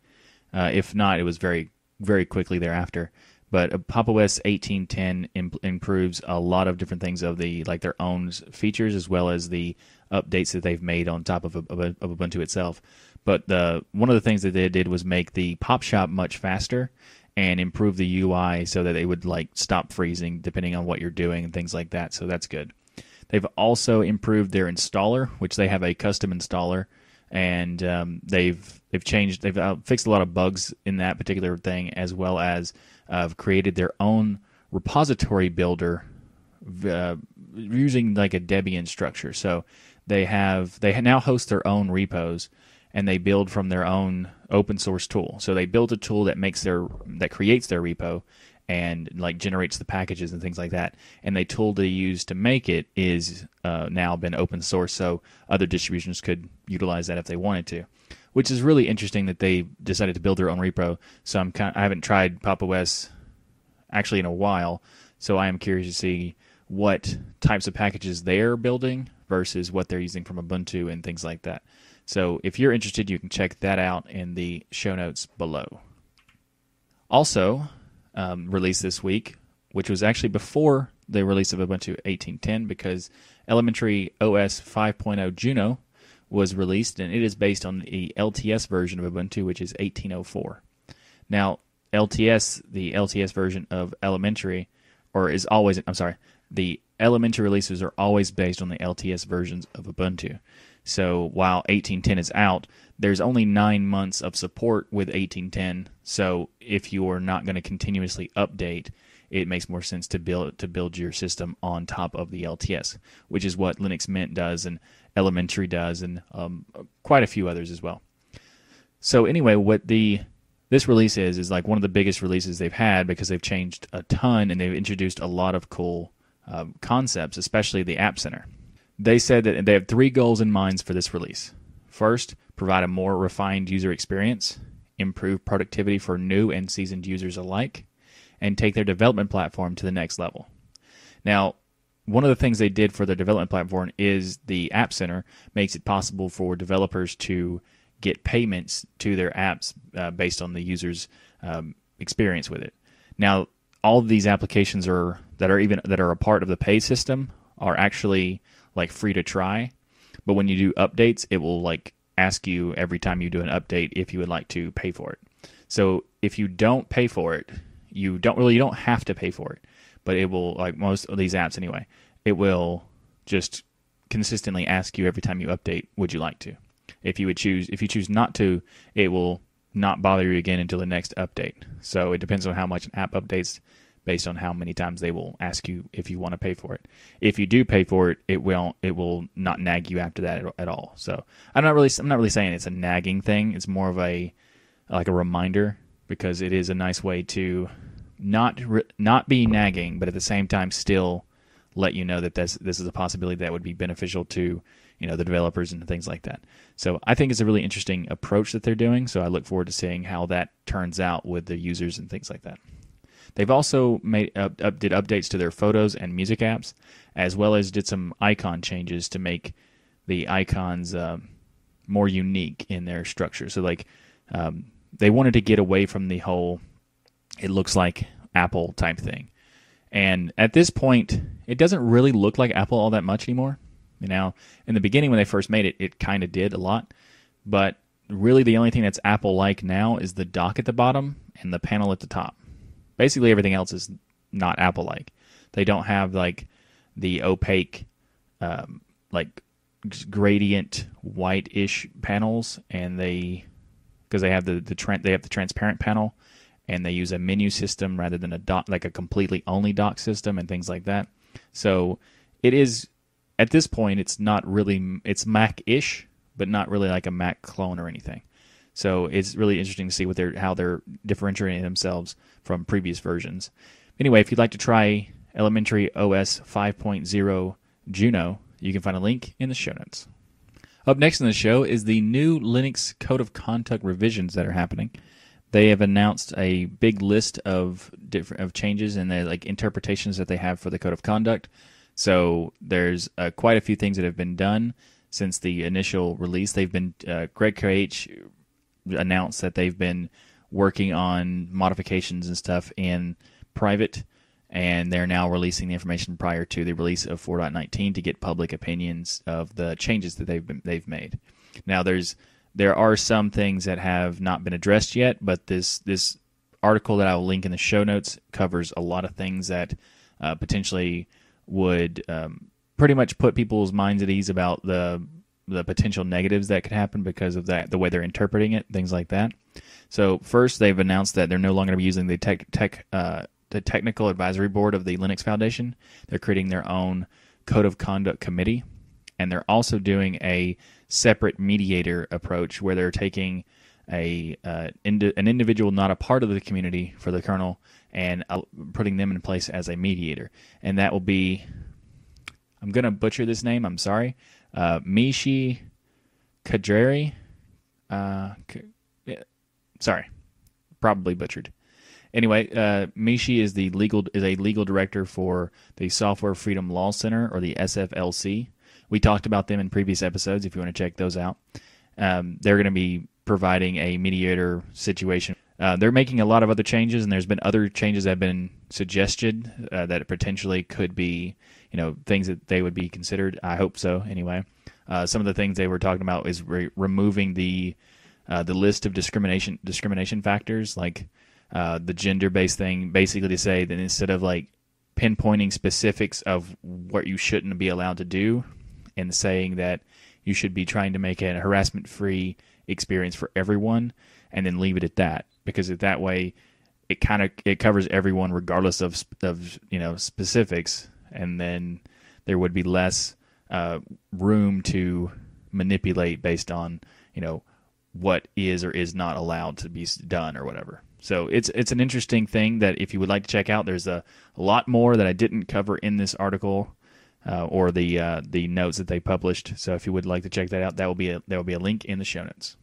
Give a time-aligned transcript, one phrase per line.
[0.52, 3.11] Uh, if not, it was very very quickly thereafter.
[3.50, 4.09] But uh, Pop!
[4.09, 8.94] OS 1810 imp- improves a lot of different things of the like their own features
[8.94, 9.76] as well as the
[10.11, 12.83] updates that they've made on top of, of, of Ubuntu itself.
[13.25, 16.37] But the one of the things that they did was make the Pop Shop much
[16.37, 16.90] faster
[17.36, 21.10] and improve the UI so that it would like stop freezing depending on what you're
[21.10, 22.14] doing and things like that.
[22.14, 22.72] So that's good.
[23.28, 26.86] They've also improved their installer, which they have a custom installer,
[27.30, 31.56] and um, they've they've changed they've uh, fixed a lot of bugs in that particular
[31.56, 32.72] thing, as well as
[33.08, 34.38] uh, created their own
[34.70, 36.04] repository builder
[36.86, 37.16] uh,
[37.54, 39.32] using like a Debian structure.
[39.32, 39.64] So
[40.06, 42.48] they have they now host their own repos
[42.94, 45.36] and they build from their own open source tool.
[45.40, 48.22] So they build a tool that makes their that creates their repo
[48.68, 50.94] and like generates the packages and things like that.
[51.22, 55.20] And the tool they use to make it is uh, now been open source, so
[55.50, 57.84] other distributions could utilize that if they wanted to.
[58.32, 60.98] Which is really interesting that they decided to build their own repo.
[61.24, 62.62] So I'm kind of, I haven't tried Pop!
[62.62, 63.10] OS
[63.92, 64.82] actually in a while,
[65.18, 66.36] so I am curious to see
[66.68, 71.42] what types of packages they're building versus what they're using from Ubuntu and things like
[71.42, 71.62] that.
[72.06, 75.80] So if you're interested, you can check that out in the show notes below.
[77.11, 77.68] Also,
[78.14, 79.37] um, released this week,
[79.73, 83.11] which was actually before the release of Ubuntu 18.10 because
[83.49, 85.78] Elementary OS 5.0 Juno
[86.30, 90.62] was released and it is based on the LTS version of Ubuntu, which is 1804.
[91.28, 91.61] Now,
[91.92, 94.68] LTS, the LTS version of Elementary,
[95.12, 96.16] or is always, I'm sorry,
[96.50, 100.40] the elementary releases are always based on the LTS versions of Ubuntu.
[100.84, 102.66] So while 1810 is out,
[102.98, 105.88] there's only nine months of support with 1810.
[106.02, 108.90] So if you are not going to continuously update,
[109.30, 112.98] it makes more sense to build to build your system on top of the LTS,
[113.28, 114.78] which is what Linux Mint does and
[115.16, 116.66] Elementary does, and um,
[117.02, 118.02] quite a few others as well.
[119.00, 120.20] So anyway, what the
[120.70, 123.86] this release is is like one of the biggest releases they've had because they've changed
[123.92, 126.12] a ton and they've introduced a lot of cool
[126.46, 128.46] um, concepts, especially the App Center.
[128.98, 131.52] They said that they have three goals in mind for this release.
[131.86, 134.58] First, provide a more refined user experience,
[134.98, 137.86] improve productivity for new and seasoned users alike,
[138.40, 140.48] and take their development platform to the next level.
[141.24, 141.57] Now,
[142.07, 145.74] one of the things they did for their development platform is the App Center makes
[145.74, 147.62] it possible for developers to
[148.00, 151.09] get payments to their apps uh, based on the user's
[151.42, 152.74] um, experience with it.
[153.16, 153.48] Now,
[153.83, 156.80] all of these applications are that are even that are a part of the pay
[156.80, 158.42] system are actually
[158.74, 159.70] like free to try.
[160.26, 163.48] But when you do updates, it will like ask you every time you do an
[163.48, 165.18] update if you would like to pay for it.
[165.68, 167.50] So if you don't pay for it,
[167.88, 169.64] you don't really you don't have to pay for it,
[170.04, 171.87] but it will like most of these apps anyway.
[172.24, 172.84] It will
[173.26, 173.62] just
[174.10, 176.56] consistently ask you every time you update, would you like to?
[177.02, 178.62] If you would choose if you choose not to,
[178.94, 179.40] it will
[179.74, 181.54] not bother you again until the next update.
[181.80, 183.60] So it depends on how much an app updates
[184.04, 186.74] based on how many times they will ask you if you want to pay for
[186.74, 186.86] it.
[187.20, 190.44] If you do pay for it, it will it will not nag you after that
[190.58, 190.92] at, all.
[190.96, 193.52] So I'm not really I'm not really saying it's a nagging thing.
[193.52, 194.32] It's more of a
[194.88, 197.68] like a reminder because it is a nice way to
[198.18, 198.60] not
[198.98, 201.24] not be nagging, but at the same time still
[201.74, 204.62] let you know that this this is a possibility that would be beneficial to
[204.98, 206.40] you know the developers and things like that.
[206.76, 209.06] So I think it's a really interesting approach that they're doing.
[209.06, 212.30] So I look forward to seeing how that turns out with the users and things
[212.30, 212.58] like that.
[213.35, 216.73] They've also made up, up, did updates to their photos and music apps,
[217.16, 219.55] as well as did some icon changes to make
[220.07, 221.18] the icons uh,
[221.87, 223.49] more unique in their structure.
[223.49, 223.87] So like
[224.33, 224.66] um,
[224.97, 226.61] they wanted to get away from the whole
[227.40, 229.31] it looks like Apple type thing.
[229.90, 233.59] And at this point, it doesn't really look like Apple all that much anymore.
[234.01, 234.35] You know,
[234.66, 236.92] in the beginning when they first made it, it kind of did a lot,
[237.47, 237.77] but
[238.11, 241.53] really the only thing that's Apple like now is the dock at the bottom and
[241.53, 242.37] the panel at the top.
[242.96, 243.90] Basically, everything else is
[244.33, 245.12] not Apple like.
[245.52, 246.46] They don't have like
[246.96, 247.87] the opaque,
[248.40, 248.80] um,
[249.12, 249.42] like
[250.11, 253.44] gradient white-ish panels, and they
[254.09, 256.14] because they have the the tra- they have the transparent panel,
[256.68, 259.98] and they use a menu system rather than a dot like a completely only dock
[259.98, 261.09] system and things like that.
[261.52, 261.98] So
[262.42, 262.88] it is
[263.38, 267.78] at this point it's not really it's Mac-ish, but not really like a Mac clone
[267.78, 268.22] or anything.
[268.74, 273.50] So it's really interesting to see what they're how they're differentiating themselves from previous versions.
[273.98, 277.56] Anyway, if you'd like to try Elementary OS 5.0
[277.90, 280.08] Juno, you can find a link in the show notes.
[280.87, 284.52] Up next in the show is the new Linux Code of Conduct revisions that are
[284.52, 284.90] happening.
[285.52, 290.28] They have announced a big list of different of changes and the like interpretations that
[290.28, 291.48] they have for the Code of Conduct.
[291.94, 294.74] So there's uh, quite a few things that have been done
[295.10, 296.52] since the initial release.
[296.52, 298.08] They've been uh, Greg KH
[298.88, 300.11] announced that they've been
[300.51, 303.16] working on modifications and stuff in
[303.55, 304.05] private,
[304.51, 308.53] and they're now releasing the information prior to the release of 4.19 to get public
[308.53, 311.18] opinions of the changes that they've been, they've made.
[311.66, 312.16] Now, there's
[312.55, 316.18] there are some things that have not been addressed yet, but this this
[316.62, 319.75] article that I will link in the show notes covers a lot of things that
[320.20, 321.09] uh, potentially
[321.47, 325.07] would um, pretty much put people's minds at ease about the
[325.46, 328.92] the potential negatives that could happen because of that the way they're interpreting it, things
[328.92, 329.33] like that.
[329.88, 332.87] So first, they've announced that they're no longer going to be using the tech, tech
[332.92, 335.76] uh, the technical advisory board of the Linux Foundation.
[336.09, 337.07] They're creating their own
[337.46, 338.64] code of conduct committee,
[339.18, 340.57] and they're also doing a
[340.88, 343.44] separate mediator approach where they're taking
[343.90, 347.61] a uh, indi- an individual not a part of the community for the kernel
[347.92, 348.40] and uh,
[348.72, 350.30] putting them in place as a mediator,
[350.62, 351.44] and that will be.
[352.62, 353.66] I'm gonna butcher this name.
[353.66, 354.16] I'm sorry,
[354.54, 355.60] uh, Mishi
[356.44, 357.12] Kadreri.
[357.90, 358.34] Uh,
[359.04, 359.22] yeah,
[359.80, 360.08] sorry,
[360.80, 361.52] probably butchered.
[362.12, 366.92] Anyway, uh, Mishi is the legal is a legal director for the Software Freedom Law
[366.92, 368.48] Center or the SFLC.
[368.88, 370.46] We talked about them in previous episodes.
[370.46, 371.36] If you want to check those out,
[371.98, 375.34] um, they're going to be providing a mediator situation.
[375.58, 378.20] Uh, they're making a lot of other changes, and there's been other changes that have
[378.20, 381.36] been suggested uh, that potentially could be,
[381.74, 383.37] you know, things that they would be considered.
[383.42, 384.04] I hope so.
[384.08, 384.44] Anyway,
[384.87, 387.74] uh, some of the things they were talking about is re- removing the
[388.28, 391.08] uh, the list of discrimination discrimination factors, like
[391.52, 394.46] uh, the gender based thing, basically to say that instead of like
[394.94, 398.44] pinpointing specifics of what you shouldn't be allowed to do,
[398.96, 399.80] and saying that
[400.22, 402.37] you should be trying to make a harassment free
[402.68, 403.92] experience for everyone
[404.30, 406.34] and then leave it at that because that way
[406.88, 411.81] it kind of it covers everyone regardless of of you know specifics and then
[412.27, 413.14] there would be less
[413.50, 413.79] uh,
[414.12, 415.11] room to
[415.53, 416.81] manipulate based on
[417.14, 417.42] you know
[417.92, 421.81] what is or is not allowed to be done or whatever so it's it's an
[421.81, 424.03] interesting thing that if you would like to check out there's a,
[424.37, 426.74] a lot more that I didn't cover in this article
[427.27, 429.55] uh, or the uh, the notes that they published.
[429.57, 431.44] So if you would like to check that out, that will be a, there will
[431.44, 432.57] be a link in the show notes.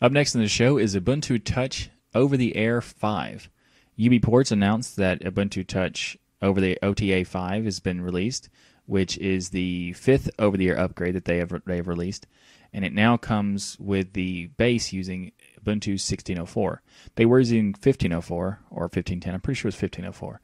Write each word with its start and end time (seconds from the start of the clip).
Up 0.00 0.12
next 0.12 0.34
in 0.34 0.42
the 0.42 0.48
show 0.48 0.76
is 0.76 0.94
Ubuntu 0.94 1.42
Touch 1.42 1.90
Over 2.14 2.36
the 2.36 2.56
Air 2.56 2.80
5. 2.80 3.48
UBports 3.98 4.52
announced 4.52 4.96
that 4.96 5.22
Ubuntu 5.22 5.66
Touch 5.66 6.18
Over 6.42 6.60
the 6.60 6.78
OTA 6.82 7.24
5 7.24 7.64
has 7.64 7.80
been 7.80 8.00
released, 8.00 8.48
which 8.84 9.16
is 9.18 9.50
the 9.50 9.92
fifth 9.94 10.30
over 10.38 10.56
the 10.56 10.68
air 10.68 10.78
upgrade 10.78 11.14
that 11.14 11.24
they 11.24 11.38
have 11.38 11.52
they 11.64 11.76
have 11.76 11.88
released, 11.88 12.26
and 12.72 12.84
it 12.84 12.92
now 12.92 13.16
comes 13.16 13.78
with 13.80 14.12
the 14.12 14.46
base 14.58 14.92
using 14.92 15.32
Ubuntu 15.60 15.92
1604. 15.92 16.82
They 17.14 17.26
were 17.26 17.38
using 17.38 17.68
1504 17.68 18.60
or 18.70 18.82
1510. 18.82 19.34
I'm 19.34 19.40
pretty 19.40 19.58
sure 19.58 19.68
it's 19.68 19.80
1504 19.80 20.40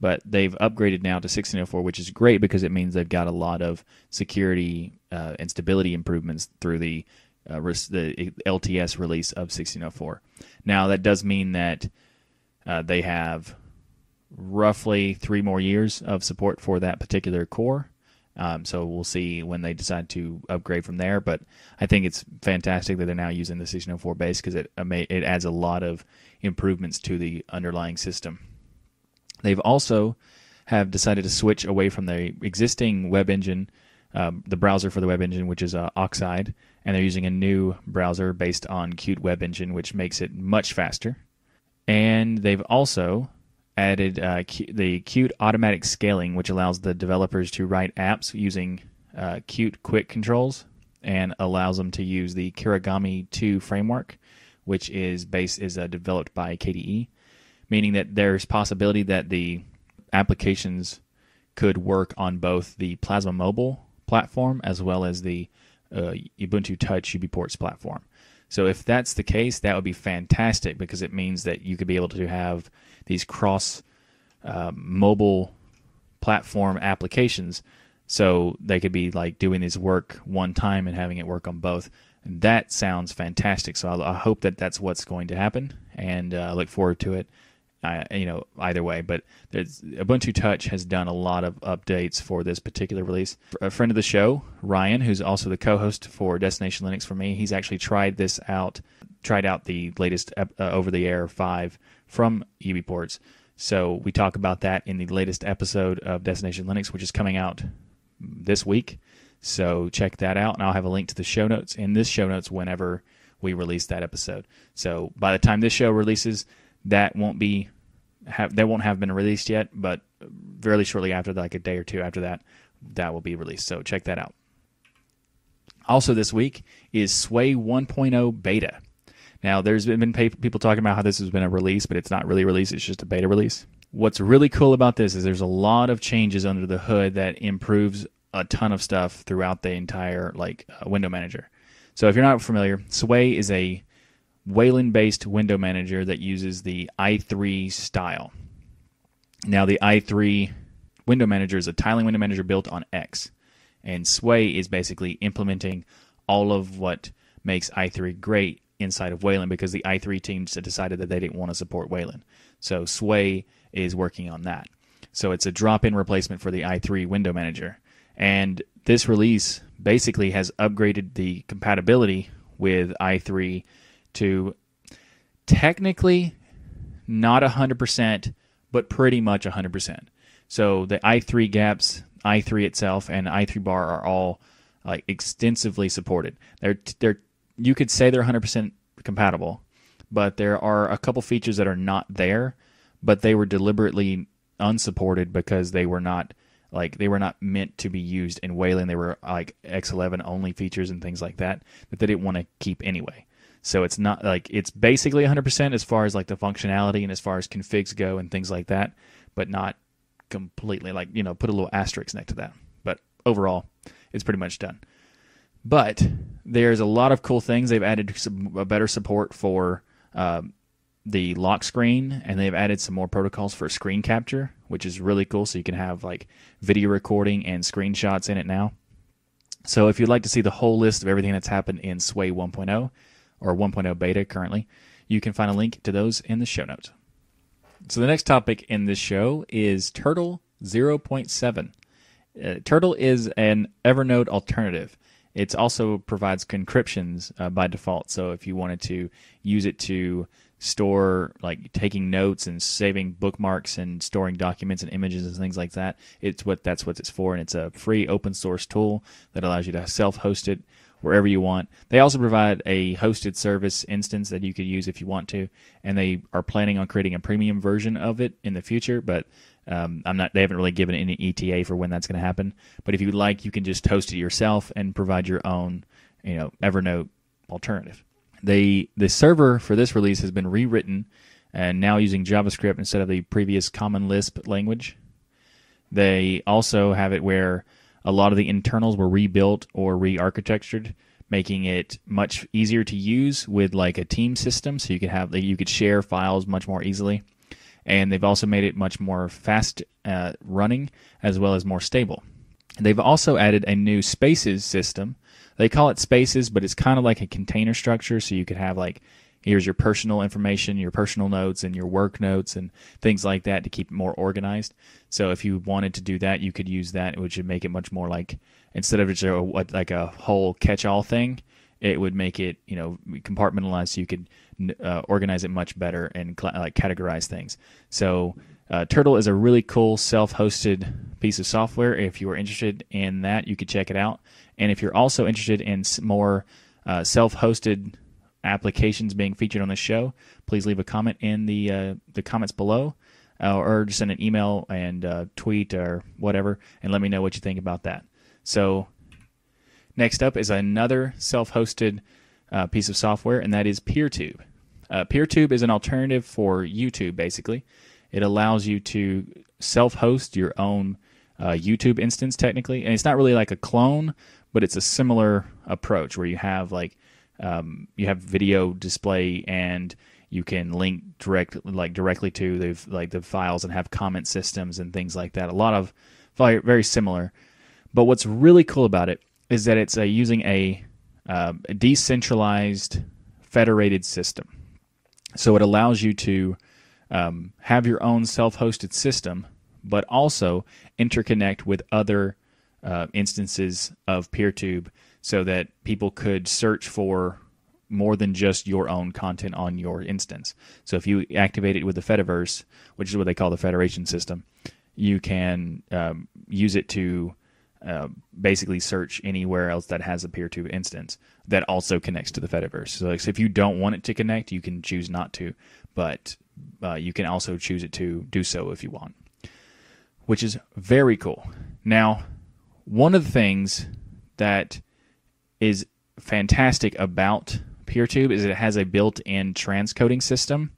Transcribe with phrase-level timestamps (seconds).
[0.00, 3.32] but they've upgraded now to 1604, which is great because it means they've got a
[3.32, 7.04] lot of security uh, and stability improvements through the
[7.48, 10.20] uh, the LTS release of 1604.
[10.64, 11.88] Now that does mean that
[12.66, 13.54] uh, they have
[14.36, 17.90] roughly three more years of support for that particular core.
[18.38, 21.20] Um, so we'll see when they decide to upgrade from there.
[21.20, 21.40] But
[21.80, 25.46] I think it's fantastic that they're now using the 1604 base because it it adds
[25.46, 26.04] a lot of
[26.42, 28.38] improvements to the underlying system.
[29.42, 30.16] They've also
[30.66, 33.70] have decided to switch away from the existing web engine,
[34.14, 37.30] um, the browser for the web engine, which is uh, Oxide, and they're using a
[37.30, 41.16] new browser based on Qt Web Engine, which makes it much faster.
[41.86, 43.30] And they've also
[43.76, 48.80] added uh, the Qt automatic scaling, which allows the developers to write apps using
[49.16, 50.64] uh, Qt Quick controls
[51.02, 54.18] and allows them to use the Kirigami 2 framework,
[54.64, 57.08] which is based is uh, developed by KDE
[57.68, 59.62] meaning that there's possibility that the
[60.12, 61.00] applications
[61.54, 65.48] could work on both the Plasma Mobile platform as well as the
[65.92, 68.04] uh, Ubuntu Touch UBports platform.
[68.48, 71.86] So if that's the case, that would be fantastic because it means that you could
[71.86, 72.70] be able to have
[73.06, 73.82] these cross
[74.44, 75.52] uh, mobile
[76.20, 77.62] platform applications.
[78.06, 81.58] So they could be like doing this work one time and having it work on
[81.58, 81.90] both.
[82.24, 83.76] And that sounds fantastic.
[83.76, 86.98] So I, I, hope that that's what's going to happen, and uh, I look forward
[87.00, 87.28] to it
[88.10, 89.00] you know, either way.
[89.00, 89.22] But
[89.52, 93.36] Ubuntu Touch has done a lot of updates for this particular release.
[93.60, 97.34] A friend of the show, Ryan, who's also the co-host for Destination Linux for me,
[97.34, 98.80] he's actually tried this out,
[99.22, 103.18] tried out the latest uh, over-the-air five from UBports.
[103.56, 107.36] So we talk about that in the latest episode of Destination Linux, which is coming
[107.36, 107.62] out
[108.20, 108.98] this week.
[109.40, 112.08] So check that out, and I'll have a link to the show notes in this
[112.08, 113.02] show notes whenever
[113.40, 114.46] we release that episode.
[114.74, 116.46] So by the time this show releases,
[116.84, 117.68] that won't be
[118.26, 120.00] have they won't have been released yet, but
[120.60, 122.42] fairly shortly after, like a day or two after that,
[122.94, 123.66] that will be released.
[123.66, 124.34] So check that out.
[125.88, 128.80] Also, this week is Sway 1.0 beta.
[129.42, 132.26] Now, there's been people talking about how this has been a release, but it's not
[132.26, 132.72] really released.
[132.72, 133.66] It's just a beta release.
[133.92, 137.40] What's really cool about this is there's a lot of changes under the hood that
[137.40, 141.48] improves a ton of stuff throughout the entire like uh, window manager.
[141.94, 143.82] So if you're not familiar, Sway is a
[144.46, 148.32] Wayland based window manager that uses the i3 style.
[149.46, 150.52] Now, the i3
[151.06, 153.30] window manager is a tiling window manager built on X,
[153.82, 155.84] and Sway is basically implementing
[156.26, 157.10] all of what
[157.44, 161.50] makes i3 great inside of Wayland because the i3 team decided that they didn't want
[161.50, 162.24] to support Wayland.
[162.60, 164.66] So Sway is working on that.
[165.12, 167.78] So it's a drop-in replacement for the i3 window manager.
[168.16, 173.64] And this release basically has upgraded the compatibility with i3
[174.16, 174.54] to
[175.46, 176.34] technically
[177.06, 178.34] not 100%,
[178.72, 180.06] but pretty much 100%.
[180.48, 184.40] So the i3 gaps, i3 itself, and i3 bar are all
[184.84, 186.36] like extensively supported.
[186.60, 187.20] They're they're
[187.56, 189.62] you could say they're 100% compatible,
[190.10, 192.54] but there are a couple features that are not there,
[193.02, 194.26] but they were deliberately
[194.60, 196.34] unsupported because they were not
[196.70, 198.90] like they were not meant to be used in Wayland.
[198.90, 202.46] They were like X11 only features and things like that that they didn't want to
[202.60, 203.26] keep anyway.
[203.66, 207.18] So it's not like it's basically 100% as far as like the functionality and as
[207.18, 208.92] far as configs go and things like that,
[209.34, 209.74] but not
[210.30, 212.52] completely like, you know, put a little asterisk next to that.
[212.84, 213.68] But overall,
[214.12, 214.78] it's pretty much done.
[215.64, 216.00] But
[216.44, 217.68] there's a lot of cool things.
[217.68, 219.82] They've added some, a better support for
[220.14, 220.52] um,
[221.04, 225.24] the lock screen, and they've added some more protocols for screen capture, which is really
[225.24, 225.44] cool.
[225.44, 226.28] So you can have like
[226.60, 228.74] video recording and screenshots in it now.
[229.64, 232.30] So if you'd like to see the whole list of everything that's happened in Sway
[232.30, 232.92] 1.0
[233.40, 234.66] or 1.0 beta currently,
[235.08, 236.90] you can find a link to those in the show notes.
[237.88, 241.70] So the next topic in this show is Turtl 0.7.
[242.36, 244.96] Uh, Turtl is an Evernote alternative.
[245.34, 248.10] It also provides encryptions uh, by default.
[248.10, 249.10] So if you wanted to
[249.42, 250.26] use it to
[250.58, 255.72] store like taking notes and saving bookmarks and storing documents and images and things like
[255.72, 257.34] that, it's what that's what it's for.
[257.34, 260.60] And it's a free open source tool that allows you to self-host it
[261.00, 261.68] wherever you want.
[261.88, 265.48] They also provide a hosted service instance that you could use if you want to,
[265.84, 269.00] and they are planning on creating a premium version of it in the future.
[269.00, 269.26] But
[269.66, 270.32] um, I'm not.
[270.32, 272.54] They haven't really given any ETA for when that's going to happen.
[272.84, 275.84] But if you would like, you can just host it yourself and provide your own,
[276.22, 277.08] you know, Evernote
[277.50, 278.04] alternative.
[278.42, 281.06] They the server for this release has been rewritten
[281.52, 284.96] and now using JavaScript instead of the previous Common Lisp language.
[285.90, 287.64] They also have it where
[288.06, 290.94] a lot of the internals were rebuilt or re-architectured,
[291.28, 294.78] making it much easier to use with like a team system.
[294.78, 297.22] So you could have you could share files much more easily
[297.86, 300.90] and they've also made it much more fast uh, running
[301.22, 302.22] as well as more stable.
[302.78, 305.16] They've also added a new spaces system.
[305.56, 308.20] They call it spaces, but it's kind of like a container structure.
[308.20, 309.00] So you could have like
[309.46, 313.62] here's your personal information, your personal notes, and your work notes, and things like that
[313.62, 314.74] to keep it more organized.
[315.08, 317.70] So if you wanted to do that, you could use that, which would make it
[317.70, 318.38] much more like
[318.74, 321.40] instead of just a, like a whole catch-all thing,
[321.80, 324.28] it would make it you know compartmentalized so you could
[324.82, 327.56] uh, organize it much better and cl- like categorize things.
[327.88, 328.34] So
[328.68, 331.94] uh, Turtl is a really cool self-hosted piece of software.
[331.94, 334.20] If you are interested in that, you could check it out.
[334.58, 336.44] And if you're also interested in more
[336.84, 337.94] uh, self-hosted
[338.46, 340.14] applications being featured on the show,
[340.46, 342.94] please leave a comment in the uh, the comments below.
[343.38, 347.20] Uh, or just send an email and uh, tweet or whatever, and let me know
[347.20, 348.02] what you think about that.
[348.44, 348.88] So,
[349.94, 352.00] next up is another self-hosted
[352.50, 354.40] uh, piece of software, and that is PeerTube.
[354.88, 357.64] Uh, PeerTube is an alternative for YouTube, basically.
[358.12, 359.26] It allows you to
[359.60, 360.96] self host your own
[361.38, 362.84] uh, YouTube instance, technically.
[362.84, 364.14] And it's not really like a clone,
[364.52, 366.96] but it's a similar approach where you have like
[367.40, 369.94] um, you have video display and
[370.30, 374.78] you can link direct like directly to the like the files and have comment systems
[374.78, 375.48] and things like that.
[375.48, 375.92] A lot of
[376.36, 377.32] very similar.
[377.94, 380.84] But what's really cool about it is that it's uh, using a
[381.28, 383.02] uh, a decentralized
[383.40, 384.48] federated system.
[385.34, 386.56] So it allows you to
[387.10, 389.46] um, have your own self hosted system,
[389.84, 390.64] but also
[390.98, 392.36] interconnect with other
[392.82, 394.88] uh, instances of PeerTube
[395.26, 397.40] so that people could search for
[397.88, 400.54] more than just your own content on your instance.
[400.84, 402.62] So if you activate it with the Fediverse,
[402.94, 404.44] which is what they call the federation system,
[404.94, 407.34] you can um, use it to
[407.84, 408.06] uh,
[408.40, 412.90] basically search anywhere else that has a PeerTube instance that also connects to the Fediverse.
[412.90, 415.54] So if you don't want it to connect, you can choose not to,
[415.96, 416.36] but
[416.84, 419.16] uh, you can also choose it to do so if you want,
[420.26, 421.50] which is very cool.
[421.84, 422.22] Now,
[422.84, 423.86] one of the things
[424.36, 424.80] that
[425.60, 425.86] is
[426.18, 430.72] fantastic about PeerTube is it has a built-in transcoding system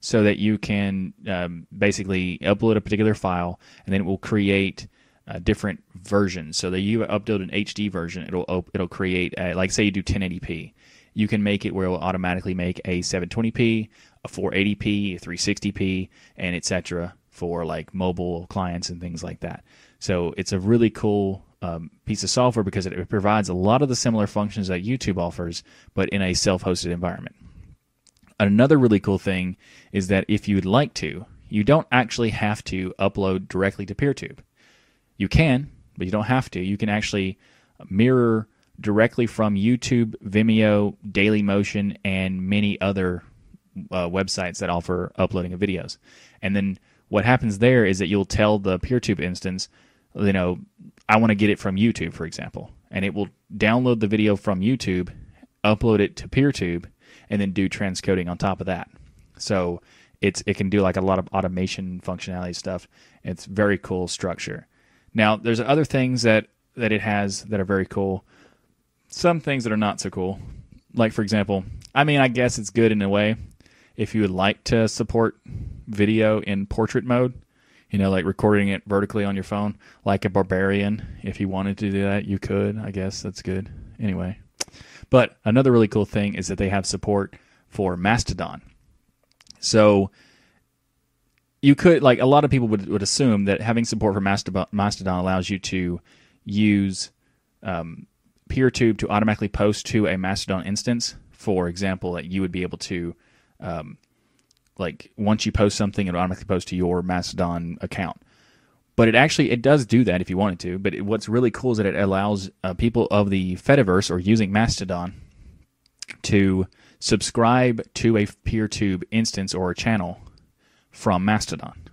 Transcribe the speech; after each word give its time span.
so 0.00 0.22
that 0.22 0.38
you 0.38 0.58
can 0.58 1.12
um, 1.28 1.66
basically 1.76 2.38
upload 2.42 2.76
a 2.76 2.80
particular 2.80 3.14
file 3.14 3.58
and 3.84 3.92
then 3.92 4.00
it 4.00 4.04
will 4.04 4.18
create 4.18 4.86
uh, 5.26 5.38
different 5.40 5.82
versions. 5.94 6.56
So 6.56 6.70
that 6.70 6.80
you 6.80 7.00
upload 7.00 7.42
an 7.42 7.50
HD 7.50 7.90
version, 7.90 8.24
it'll 8.26 8.44
op- 8.48 8.70
it'll 8.74 8.88
create 8.88 9.34
a, 9.38 9.54
like 9.54 9.70
say 9.70 9.84
you 9.84 9.90
do 9.90 10.02
1080p. 10.02 10.72
You 11.14 11.28
can 11.28 11.42
make 11.42 11.64
it 11.64 11.74
where 11.74 11.86
it 11.86 11.90
will 11.90 11.98
automatically 11.98 12.54
make 12.54 12.80
a 12.84 13.00
720p, 13.00 13.88
a 14.24 14.28
480p, 14.28 15.16
a 15.16 15.20
360p, 15.20 16.08
and 16.36 16.54
etc. 16.54 17.14
for 17.30 17.64
like 17.64 17.92
mobile 17.92 18.46
clients 18.48 18.88
and 18.88 19.00
things 19.00 19.22
like 19.22 19.40
that. 19.40 19.64
So 19.98 20.32
it's 20.36 20.52
a 20.52 20.60
really 20.60 20.90
cool 20.90 21.44
um, 21.62 21.90
piece 22.04 22.22
of 22.22 22.30
software 22.30 22.62
because 22.62 22.86
it, 22.86 23.08
provides 23.08 23.48
a 23.48 23.54
lot 23.54 23.82
of 23.82 23.88
the 23.88 23.96
similar 23.96 24.26
functions 24.26 24.68
that 24.68 24.84
YouTube 24.84 25.18
offers, 25.18 25.62
but 25.94 26.08
in 26.10 26.22
a 26.22 26.34
self-hosted 26.34 26.90
environment. 26.90 27.36
Another 28.40 28.78
really 28.78 29.00
cool 29.00 29.18
thing 29.18 29.56
is 29.92 30.08
that 30.08 30.24
if 30.28 30.46
you'd 30.46 30.64
like 30.64 30.94
to, 30.94 31.26
you 31.48 31.64
don't 31.64 31.86
actually 31.90 32.30
have 32.30 32.62
to 32.64 32.94
upload 32.98 33.48
directly 33.48 33.84
to 33.86 33.94
PeerTube. 33.94 34.38
You 35.16 35.28
can, 35.28 35.70
but 35.96 36.06
you 36.06 36.12
don't 36.12 36.24
have 36.24 36.50
to. 36.50 36.60
You 36.60 36.76
can 36.76 36.88
actually 36.88 37.38
mirror 37.88 38.48
directly 38.80 39.26
from 39.26 39.56
YouTube, 39.56 40.14
Vimeo, 40.24 40.96
Dailymotion, 41.10 41.96
and 42.04 42.42
many 42.42 42.80
other 42.80 43.24
uh, 43.90 44.08
websites 44.08 44.58
that 44.58 44.70
offer 44.70 45.12
uploading 45.16 45.52
of 45.52 45.60
videos. 45.60 45.98
And 46.42 46.54
then 46.54 46.78
what 47.08 47.24
happens 47.24 47.58
there 47.58 47.84
is 47.84 47.98
that 47.98 48.06
you'll 48.06 48.24
tell 48.24 48.58
the 48.58 48.78
PeerTube 48.78 49.20
instance, 49.20 49.68
you 50.14 50.32
know, 50.32 50.60
I 51.08 51.16
want 51.16 51.30
to 51.30 51.34
get 51.34 51.50
it 51.50 51.58
from 51.58 51.76
YouTube, 51.76 52.12
for 52.12 52.26
example, 52.26 52.70
and 52.90 53.04
it 53.04 53.14
will 53.14 53.28
download 53.56 54.00
the 54.00 54.06
video 54.06 54.36
from 54.36 54.60
YouTube, 54.60 55.10
upload 55.64 56.00
it 56.00 56.16
to 56.16 56.28
PeerTube, 56.28 56.86
and 57.30 57.40
then 57.40 57.52
do 57.52 57.68
transcoding 57.68 58.28
on 58.28 58.38
top 58.38 58.60
of 58.60 58.66
that. 58.66 58.88
So 59.38 59.80
it's 60.20 60.42
it 60.46 60.56
can 60.56 60.68
do 60.68 60.80
like 60.80 60.96
a 60.96 61.00
lot 61.00 61.18
of 61.18 61.28
automation 61.28 62.00
functionality 62.00 62.54
stuff. 62.54 62.88
It's 63.22 63.46
very 63.46 63.78
cool 63.78 64.08
structure. 64.08 64.66
Now 65.14 65.36
there's 65.36 65.60
other 65.60 65.84
things 65.84 66.22
that 66.22 66.48
that 66.76 66.92
it 66.92 67.00
has 67.00 67.42
that 67.44 67.60
are 67.60 67.64
very 67.64 67.86
cool. 67.86 68.24
Some 69.08 69.40
things 69.40 69.64
that 69.64 69.72
are 69.72 69.76
not 69.76 70.00
so 70.00 70.10
cool. 70.10 70.38
Like 70.94 71.12
for 71.12 71.22
example, 71.22 71.64
I 71.94 72.04
mean 72.04 72.20
I 72.20 72.28
guess 72.28 72.58
it's 72.58 72.70
good 72.70 72.92
in 72.92 73.02
a 73.02 73.08
way 73.08 73.36
if 73.96 74.14
you 74.14 74.22
would 74.22 74.30
like 74.30 74.62
to 74.64 74.88
support 74.88 75.36
video 75.88 76.40
in 76.40 76.66
portrait 76.66 77.04
mode, 77.04 77.34
you 77.90 77.98
know, 77.98 78.10
like 78.10 78.24
recording 78.24 78.68
it 78.68 78.82
vertically 78.86 79.24
on 79.24 79.34
your 79.34 79.44
phone, 79.44 79.78
like 80.04 80.24
a 80.24 80.30
barbarian. 80.30 81.06
If 81.22 81.40
you 81.40 81.48
wanted 81.48 81.78
to 81.78 81.90
do 81.90 82.02
that, 82.02 82.26
you 82.26 82.38
could. 82.38 82.78
I 82.78 82.90
guess 82.90 83.22
that's 83.22 83.42
good. 83.42 83.70
Anyway, 84.00 84.38
but 85.10 85.36
another 85.44 85.72
really 85.72 85.88
cool 85.88 86.04
thing 86.04 86.34
is 86.34 86.48
that 86.48 86.58
they 86.58 86.68
have 86.68 86.86
support 86.86 87.34
for 87.68 87.96
Mastodon. 87.96 88.62
So 89.60 90.10
you 91.62 91.74
could 91.74 92.02
like 92.02 92.20
a 92.20 92.26
lot 92.26 92.44
of 92.44 92.50
people 92.50 92.68
would, 92.68 92.86
would 92.88 93.02
assume 93.02 93.46
that 93.46 93.60
having 93.60 93.84
support 93.84 94.14
for 94.14 94.20
Mastodon, 94.20 95.18
allows 95.18 95.50
you 95.50 95.58
to 95.58 96.00
use 96.44 97.10
um, 97.62 98.06
PeerTube 98.48 98.98
to 98.98 99.08
automatically 99.08 99.48
post 99.48 99.86
to 99.86 100.06
a 100.06 100.16
Mastodon 100.16 100.64
instance. 100.64 101.16
For 101.32 101.68
example, 101.68 102.12
that 102.12 102.26
you 102.26 102.40
would 102.40 102.52
be 102.52 102.62
able 102.62 102.78
to 102.78 103.14
um, 103.60 103.98
like 104.78 105.10
once 105.16 105.44
you 105.44 105.52
post 105.52 105.76
something, 105.76 106.06
it 106.06 106.14
automatically 106.14 106.46
posts 106.46 106.70
to 106.70 106.76
your 106.76 107.02
Mastodon 107.02 107.78
account. 107.80 108.20
But 108.96 109.08
it 109.08 109.14
actually 109.14 109.50
it 109.50 109.62
does 109.62 109.86
do 109.86 110.04
that 110.04 110.20
if 110.20 110.30
you 110.30 110.36
wanted 110.36 110.60
to. 110.60 110.78
But 110.78 110.94
it, 110.94 111.02
what's 111.02 111.28
really 111.28 111.50
cool 111.50 111.72
is 111.72 111.78
that 111.78 111.86
it 111.86 111.96
allows 111.96 112.50
uh, 112.64 112.74
people 112.74 113.06
of 113.10 113.30
the 113.30 113.56
Fediverse 113.56 114.10
or 114.10 114.18
using 114.18 114.52
Mastodon 114.52 115.14
to 116.22 116.66
subscribe 117.00 117.82
to 117.94 118.16
a 118.16 118.26
PeerTube 118.26 119.04
instance 119.10 119.54
or 119.54 119.70
a 119.70 119.74
channel 119.74 120.20
from 120.90 121.24
Mastodon. 121.24 121.88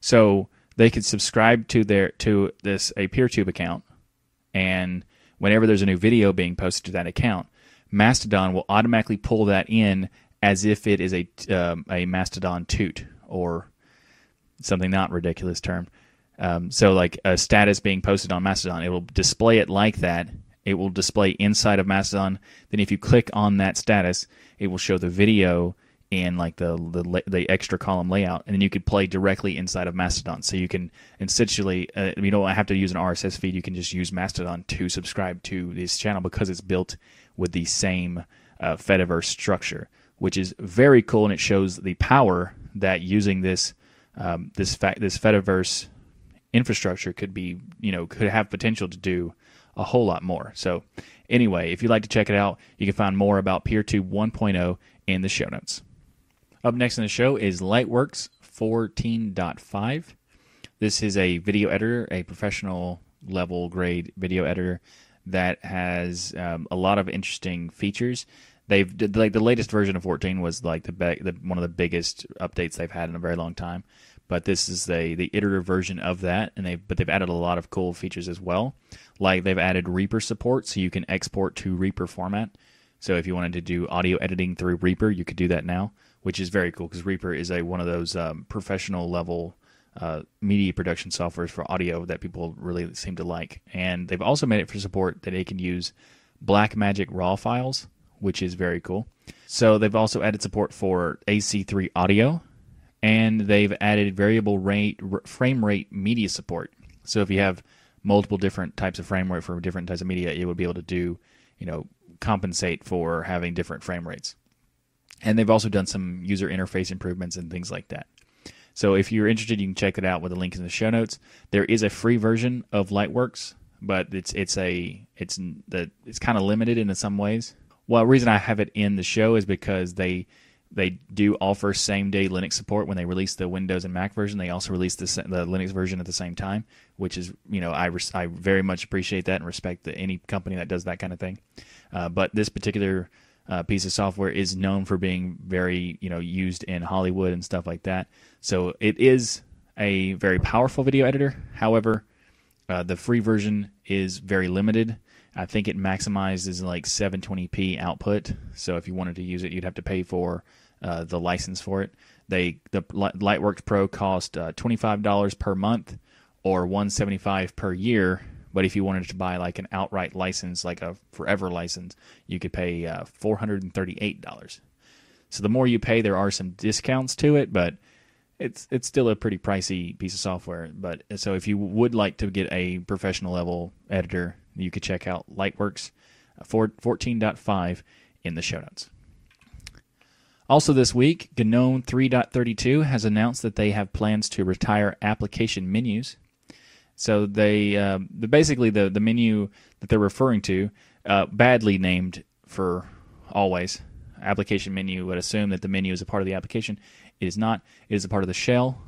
So 0.00 0.48
they 0.76 0.90
could 0.90 1.04
subscribe 1.04 1.68
to 1.68 1.84
their 1.84 2.10
to 2.10 2.52
this 2.62 2.92
a 2.96 3.08
PeerTube 3.08 3.48
account, 3.48 3.84
and 4.54 5.04
whenever 5.38 5.66
there's 5.66 5.82
a 5.82 5.86
new 5.86 5.96
video 5.96 6.32
being 6.32 6.56
posted 6.56 6.86
to 6.86 6.92
that 6.92 7.06
account, 7.06 7.48
Mastodon 7.90 8.52
will 8.52 8.64
automatically 8.68 9.16
pull 9.16 9.44
that 9.46 9.68
in 9.68 10.08
as 10.42 10.64
if 10.64 10.86
it 10.86 11.00
is 11.00 11.14
a 11.14 11.28
um, 11.50 11.84
a 11.90 12.06
Mastodon 12.06 12.64
toot 12.66 13.04
or 13.26 13.70
something 14.60 14.90
not 14.90 15.10
ridiculous 15.10 15.60
term. 15.60 15.88
Um, 16.38 16.70
so 16.70 16.92
like 16.92 17.18
a 17.24 17.36
status 17.36 17.80
being 17.80 18.00
posted 18.00 18.32
on 18.32 18.42
Mastodon, 18.42 18.82
it 18.82 18.88
will 18.88 19.04
display 19.12 19.58
it 19.58 19.68
like 19.68 19.96
that. 19.98 20.28
It 20.64 20.74
will 20.74 20.90
display 20.90 21.30
inside 21.30 21.80
of 21.80 21.86
Mastodon. 21.86 22.38
Then 22.70 22.80
if 22.80 22.90
you 22.90 22.98
click 22.98 23.30
on 23.32 23.56
that 23.56 23.76
status, 23.76 24.26
it 24.58 24.68
will 24.68 24.78
show 24.78 24.98
the 24.98 25.08
video 25.08 25.74
in 26.10 26.36
like 26.36 26.56
the 26.56 26.76
the, 26.76 27.22
the 27.26 27.48
extra 27.50 27.78
column 27.78 28.08
layout, 28.08 28.44
and 28.46 28.54
then 28.54 28.60
you 28.60 28.70
could 28.70 28.86
play 28.86 29.06
directly 29.06 29.56
inside 29.56 29.88
of 29.88 29.94
Mastodon. 29.94 30.42
So 30.42 30.56
you 30.56 30.68
can 30.68 30.90
essentially 31.20 31.88
uh, 31.96 32.12
you 32.16 32.30
don't 32.30 32.48
have 32.48 32.66
to 32.66 32.76
use 32.76 32.92
an 32.92 32.98
RSS 32.98 33.38
feed. 33.38 33.54
You 33.54 33.62
can 33.62 33.74
just 33.74 33.92
use 33.92 34.12
Mastodon 34.12 34.64
to 34.68 34.88
subscribe 34.88 35.42
to 35.44 35.74
this 35.74 35.98
channel 35.98 36.22
because 36.22 36.48
it's 36.48 36.60
built 36.60 36.96
with 37.36 37.52
the 37.52 37.64
same 37.64 38.24
uh, 38.60 38.76
Fediverse 38.76 39.24
structure 39.24 39.88
which 40.18 40.36
is 40.36 40.54
very 40.58 41.02
cool, 41.02 41.24
and 41.24 41.32
it 41.32 41.40
shows 41.40 41.76
the 41.76 41.94
power 41.94 42.54
that 42.74 43.00
using 43.00 43.40
this 43.40 43.74
um, 44.16 44.50
this 44.56 44.74
fact 44.74 45.00
this 45.00 45.18
Fediverse 45.18 45.86
infrastructure 46.52 47.12
could 47.12 47.34
be 47.34 47.60
you 47.80 47.92
know 47.92 48.06
could 48.06 48.28
have 48.28 48.50
potential 48.50 48.88
to 48.88 48.96
do 48.96 49.34
a 49.76 49.84
whole 49.84 50.06
lot 50.06 50.22
more. 50.22 50.52
So 50.54 50.82
anyway, 51.30 51.72
if 51.72 51.82
you'd 51.82 51.90
like 51.90 52.02
to 52.02 52.08
check 52.08 52.28
it 52.28 52.36
out, 52.36 52.58
you 52.78 52.86
can 52.86 52.94
find 52.94 53.16
more 53.16 53.38
about 53.38 53.64
PeerTube 53.64 54.10
1.0 54.10 54.76
in 55.06 55.22
the 55.22 55.28
show 55.28 55.46
notes. 55.50 55.82
Up 56.64 56.74
next 56.74 56.98
in 56.98 57.04
the 57.04 57.08
show 57.08 57.36
is 57.36 57.60
Lightworks 57.60 58.28
14.5. 58.44 60.04
This 60.80 61.02
is 61.02 61.16
a 61.16 61.38
video 61.38 61.68
editor, 61.68 62.08
a 62.10 62.24
professional 62.24 63.00
level 63.26 63.68
grade 63.68 64.12
video 64.16 64.44
editor 64.44 64.80
that 65.26 65.64
has 65.64 66.34
um, 66.36 66.66
a 66.70 66.76
lot 66.76 66.98
of 66.98 67.08
interesting 67.08 67.70
features 67.70 68.26
they've 68.68 69.16
like 69.16 69.32
the 69.32 69.40
latest 69.40 69.70
version 69.70 69.96
of 69.96 70.02
14 70.02 70.40
was 70.40 70.64
like 70.64 70.84
the, 70.84 70.92
be- 70.92 71.20
the 71.20 71.32
one 71.42 71.58
of 71.58 71.62
the 71.62 71.68
biggest 71.68 72.26
updates 72.40 72.74
they've 72.74 72.90
had 72.90 73.08
in 73.08 73.16
a 73.16 73.20
very 73.20 73.36
long 73.36 73.54
time. 73.54 73.84
But 74.28 74.44
this 74.44 74.68
is 74.68 74.86
the 74.86 75.14
the 75.14 75.30
iterative 75.32 75.64
version 75.64 75.98
of 75.98 76.20
that 76.20 76.52
and 76.56 76.64
they 76.64 76.76
but 76.76 76.96
they've 76.96 77.08
added 77.08 77.28
a 77.28 77.34
lot 77.34 77.58
of 77.58 77.70
cool 77.70 77.92
features 77.94 78.28
as 78.28 78.40
well. 78.40 78.74
Like 79.18 79.44
they've 79.44 79.58
added 79.58 79.88
reaper 79.88 80.20
support 80.20 80.66
so 80.66 80.80
you 80.80 80.90
can 80.90 81.04
export 81.10 81.56
to 81.56 81.74
reaper 81.74 82.06
format. 82.06 82.50
So 83.00 83.16
if 83.16 83.26
you 83.26 83.34
wanted 83.34 83.52
to 83.54 83.60
do 83.60 83.88
audio 83.88 84.16
editing 84.18 84.54
through 84.54 84.76
reaper 84.76 85.10
you 85.10 85.24
could 85.24 85.36
do 85.36 85.48
that 85.48 85.64
now 85.64 85.92
which 86.22 86.40
is 86.40 86.48
very 86.48 86.72
cool 86.72 86.88
because 86.88 87.06
reaper 87.06 87.32
is 87.32 87.50
a 87.50 87.62
one 87.62 87.80
of 87.80 87.86
those 87.86 88.16
um, 88.16 88.44
professional 88.48 89.08
level 89.10 89.56
uh, 90.00 90.22
media 90.40 90.72
production 90.72 91.10
softwares 91.10 91.50
for 91.50 91.70
audio 91.70 92.04
that 92.04 92.20
people 92.20 92.54
really 92.58 92.94
seem 92.94 93.16
to 93.16 93.24
like. 93.24 93.62
And 93.72 94.08
they've 94.08 94.22
also 94.22 94.46
made 94.46 94.60
it 94.60 94.68
for 94.68 94.78
support 94.78 95.22
that 95.22 95.34
it 95.34 95.46
can 95.46 95.58
use 95.58 95.92
blackmagic 96.44 97.08
raw 97.10 97.34
files 97.36 97.88
which 98.20 98.42
is 98.42 98.54
very 98.54 98.80
cool. 98.80 99.06
So 99.46 99.78
they've 99.78 99.94
also 99.94 100.22
added 100.22 100.42
support 100.42 100.72
for 100.72 101.18
AC3 101.26 101.90
audio, 101.96 102.42
and 103.02 103.42
they've 103.42 103.74
added 103.80 104.16
variable 104.16 104.58
rate 104.58 105.00
frame 105.26 105.64
rate 105.64 105.92
media 105.92 106.28
support. 106.28 106.72
So 107.04 107.20
if 107.20 107.30
you 107.30 107.40
have 107.40 107.62
multiple 108.02 108.38
different 108.38 108.76
types 108.76 108.98
of 108.98 109.06
frame 109.06 109.32
rate 109.32 109.44
for 109.44 109.58
different 109.60 109.88
types 109.88 110.00
of 110.00 110.06
media, 110.06 110.32
it 110.32 110.44
would 110.44 110.56
be 110.56 110.64
able 110.64 110.74
to 110.74 110.82
do, 110.82 111.18
you 111.58 111.66
know, 111.66 111.86
compensate 112.20 112.84
for 112.84 113.22
having 113.22 113.54
different 113.54 113.82
frame 113.82 114.06
rates. 114.06 114.34
And 115.22 115.38
they've 115.38 115.50
also 115.50 115.68
done 115.68 115.86
some 115.86 116.20
user 116.22 116.48
interface 116.48 116.90
improvements 116.90 117.36
and 117.36 117.50
things 117.50 117.70
like 117.70 117.88
that. 117.88 118.06
So 118.74 118.94
if 118.94 119.10
you're 119.10 119.26
interested, 119.26 119.60
you 119.60 119.66
can 119.66 119.74
check 119.74 119.98
it 119.98 120.04
out 120.04 120.22
with 120.22 120.30
the 120.30 120.38
link 120.38 120.54
in 120.54 120.62
the 120.62 120.68
show 120.68 120.90
notes. 120.90 121.18
There 121.50 121.64
is 121.64 121.82
a 121.82 121.90
free 121.90 122.16
version 122.16 122.64
of 122.70 122.90
Lightworks, 122.90 123.54
but 123.82 124.14
it's 124.14 124.32
it's 124.34 124.56
a 124.56 125.04
it's 125.16 125.36
the 125.66 125.90
it's 126.06 126.20
kind 126.20 126.38
of 126.38 126.44
limited 126.44 126.78
in 126.78 126.94
some 126.94 127.18
ways. 127.18 127.56
Well, 127.88 128.02
the 128.02 128.06
reason 128.06 128.28
I 128.28 128.38
have 128.38 128.60
it 128.60 128.70
in 128.74 128.96
the 128.96 129.02
show 129.02 129.34
is 129.34 129.44
because 129.46 129.94
they 129.94 130.26
they 130.70 130.90
do 131.12 131.34
offer 131.40 131.72
same 131.72 132.10
day 132.10 132.28
Linux 132.28 132.52
support 132.52 132.86
when 132.86 132.98
they 132.98 133.06
release 133.06 133.34
the 133.34 133.48
Windows 133.48 133.86
and 133.86 133.94
Mac 133.94 134.12
version. 134.12 134.38
They 134.38 134.50
also 134.50 134.70
release 134.70 134.96
the, 134.96 135.06
the 135.26 135.46
Linux 135.46 135.70
version 135.70 135.98
at 135.98 136.04
the 136.04 136.12
same 136.12 136.34
time, 136.34 136.64
which 136.96 137.16
is 137.16 137.32
you 137.48 137.60
know 137.60 137.70
I 137.70 137.86
res- 137.86 138.14
I 138.14 138.26
very 138.26 138.62
much 138.62 138.84
appreciate 138.84 139.24
that 139.24 139.36
and 139.36 139.46
respect 139.46 139.84
the, 139.84 139.96
any 139.96 140.18
company 140.28 140.56
that 140.56 140.68
does 140.68 140.84
that 140.84 140.98
kind 140.98 141.12
of 141.12 141.18
thing. 141.18 141.38
Uh, 141.92 142.10
but 142.10 142.34
this 142.34 142.50
particular 142.50 143.08
uh, 143.48 143.62
piece 143.62 143.86
of 143.86 143.92
software 143.92 144.28
is 144.28 144.54
known 144.54 144.84
for 144.84 144.98
being 144.98 145.38
very 145.46 145.96
you 146.02 146.10
know 146.10 146.18
used 146.18 146.64
in 146.64 146.82
Hollywood 146.82 147.32
and 147.32 147.42
stuff 147.42 147.66
like 147.66 147.84
that. 147.84 148.08
So 148.42 148.74
it 148.78 149.00
is 149.00 149.40
a 149.78 150.12
very 150.14 150.38
powerful 150.38 150.84
video 150.84 151.06
editor. 151.06 151.34
However, 151.54 152.04
uh, 152.68 152.82
the 152.82 152.96
free 152.96 153.20
version 153.20 153.70
is 153.86 154.18
very 154.18 154.48
limited. 154.48 154.98
I 155.38 155.46
think 155.46 155.68
it 155.68 155.78
maximizes 155.78 156.64
like 156.64 156.84
720p 156.84 157.80
output. 157.80 158.32
So 158.56 158.76
if 158.76 158.88
you 158.88 158.94
wanted 158.94 159.14
to 159.16 159.22
use 159.22 159.44
it, 159.44 159.52
you'd 159.52 159.62
have 159.62 159.74
to 159.74 159.82
pay 159.82 160.02
for 160.02 160.42
uh, 160.82 161.04
the 161.04 161.20
license 161.20 161.60
for 161.60 161.80
it. 161.80 161.94
They 162.28 162.58
the 162.72 162.82
Lightworks 162.82 163.64
Pro 163.64 163.86
cost 163.86 164.36
uh, 164.36 164.50
$25 164.52 165.38
per 165.38 165.54
month 165.54 165.96
or 166.42 166.66
175 166.66 167.54
per 167.54 167.72
year. 167.72 168.20
But 168.52 168.64
if 168.64 168.74
you 168.74 168.82
wanted 168.82 169.08
to 169.10 169.14
buy 169.14 169.36
like 169.36 169.60
an 169.60 169.68
outright 169.70 170.16
license, 170.16 170.64
like 170.64 170.82
a 170.82 170.96
forever 171.12 171.50
license, 171.50 171.94
you 172.26 172.40
could 172.40 172.52
pay 172.52 172.86
uh, 172.86 173.04
$438. 173.04 174.60
So 175.30 175.42
the 175.44 175.48
more 175.48 175.68
you 175.68 175.78
pay, 175.78 176.00
there 176.00 176.16
are 176.16 176.32
some 176.32 176.50
discounts 176.50 177.14
to 177.16 177.36
it, 177.36 177.52
but 177.52 177.74
it's 178.40 178.66
it's 178.72 178.88
still 178.88 179.08
a 179.08 179.14
pretty 179.14 179.38
pricey 179.38 179.96
piece 179.96 180.14
of 180.14 180.20
software. 180.20 180.68
But 180.72 181.04
so 181.14 181.34
if 181.34 181.46
you 181.46 181.56
would 181.58 181.94
like 181.94 182.16
to 182.18 182.26
get 182.28 182.52
a 182.52 182.80
professional 182.80 183.32
level 183.32 183.72
editor, 183.88 184.34
you 184.62 184.70
could 184.70 184.82
check 184.82 185.06
out 185.06 185.24
Lightworks 185.34 185.90
14.5 186.44 187.82
in 188.22 188.34
the 188.34 188.42
show 188.42 188.60
notes. 188.60 188.90
Also, 190.48 190.72
this 190.72 190.94
week, 190.94 191.28
GNOME 191.36 191.82
3.32 191.82 192.84
has 192.84 193.04
announced 193.04 193.42
that 193.42 193.56
they 193.56 193.72
have 193.72 193.92
plans 193.92 194.30
to 194.30 194.44
retire 194.44 194.96
application 195.02 195.70
menus. 195.70 196.16
So 196.96 197.26
they, 197.26 197.76
uh, 197.76 197.98
basically 197.98 198.70
the 198.70 198.88
the 198.90 198.98
menu 198.98 199.50
that 199.80 199.88
they're 199.88 199.98
referring 199.98 200.40
to, 200.42 200.70
uh, 201.04 201.26
badly 201.26 201.78
named 201.78 202.24
for 202.46 202.88
always. 203.30 203.82
Application 204.20 204.74
menu 204.74 205.06
would 205.06 205.18
assume 205.18 205.50
that 205.50 205.62
the 205.62 205.68
menu 205.68 205.92
is 205.92 206.02
a 206.02 206.06
part 206.06 206.22
of 206.22 206.26
the 206.26 206.34
application. 206.34 206.78
It 207.20 207.26
is 207.26 207.38
not. 207.38 207.62
It 207.88 207.94
is 207.94 208.04
a 208.04 208.08
part 208.08 208.24
of 208.24 208.26
the 208.26 208.34
shell. 208.34 208.82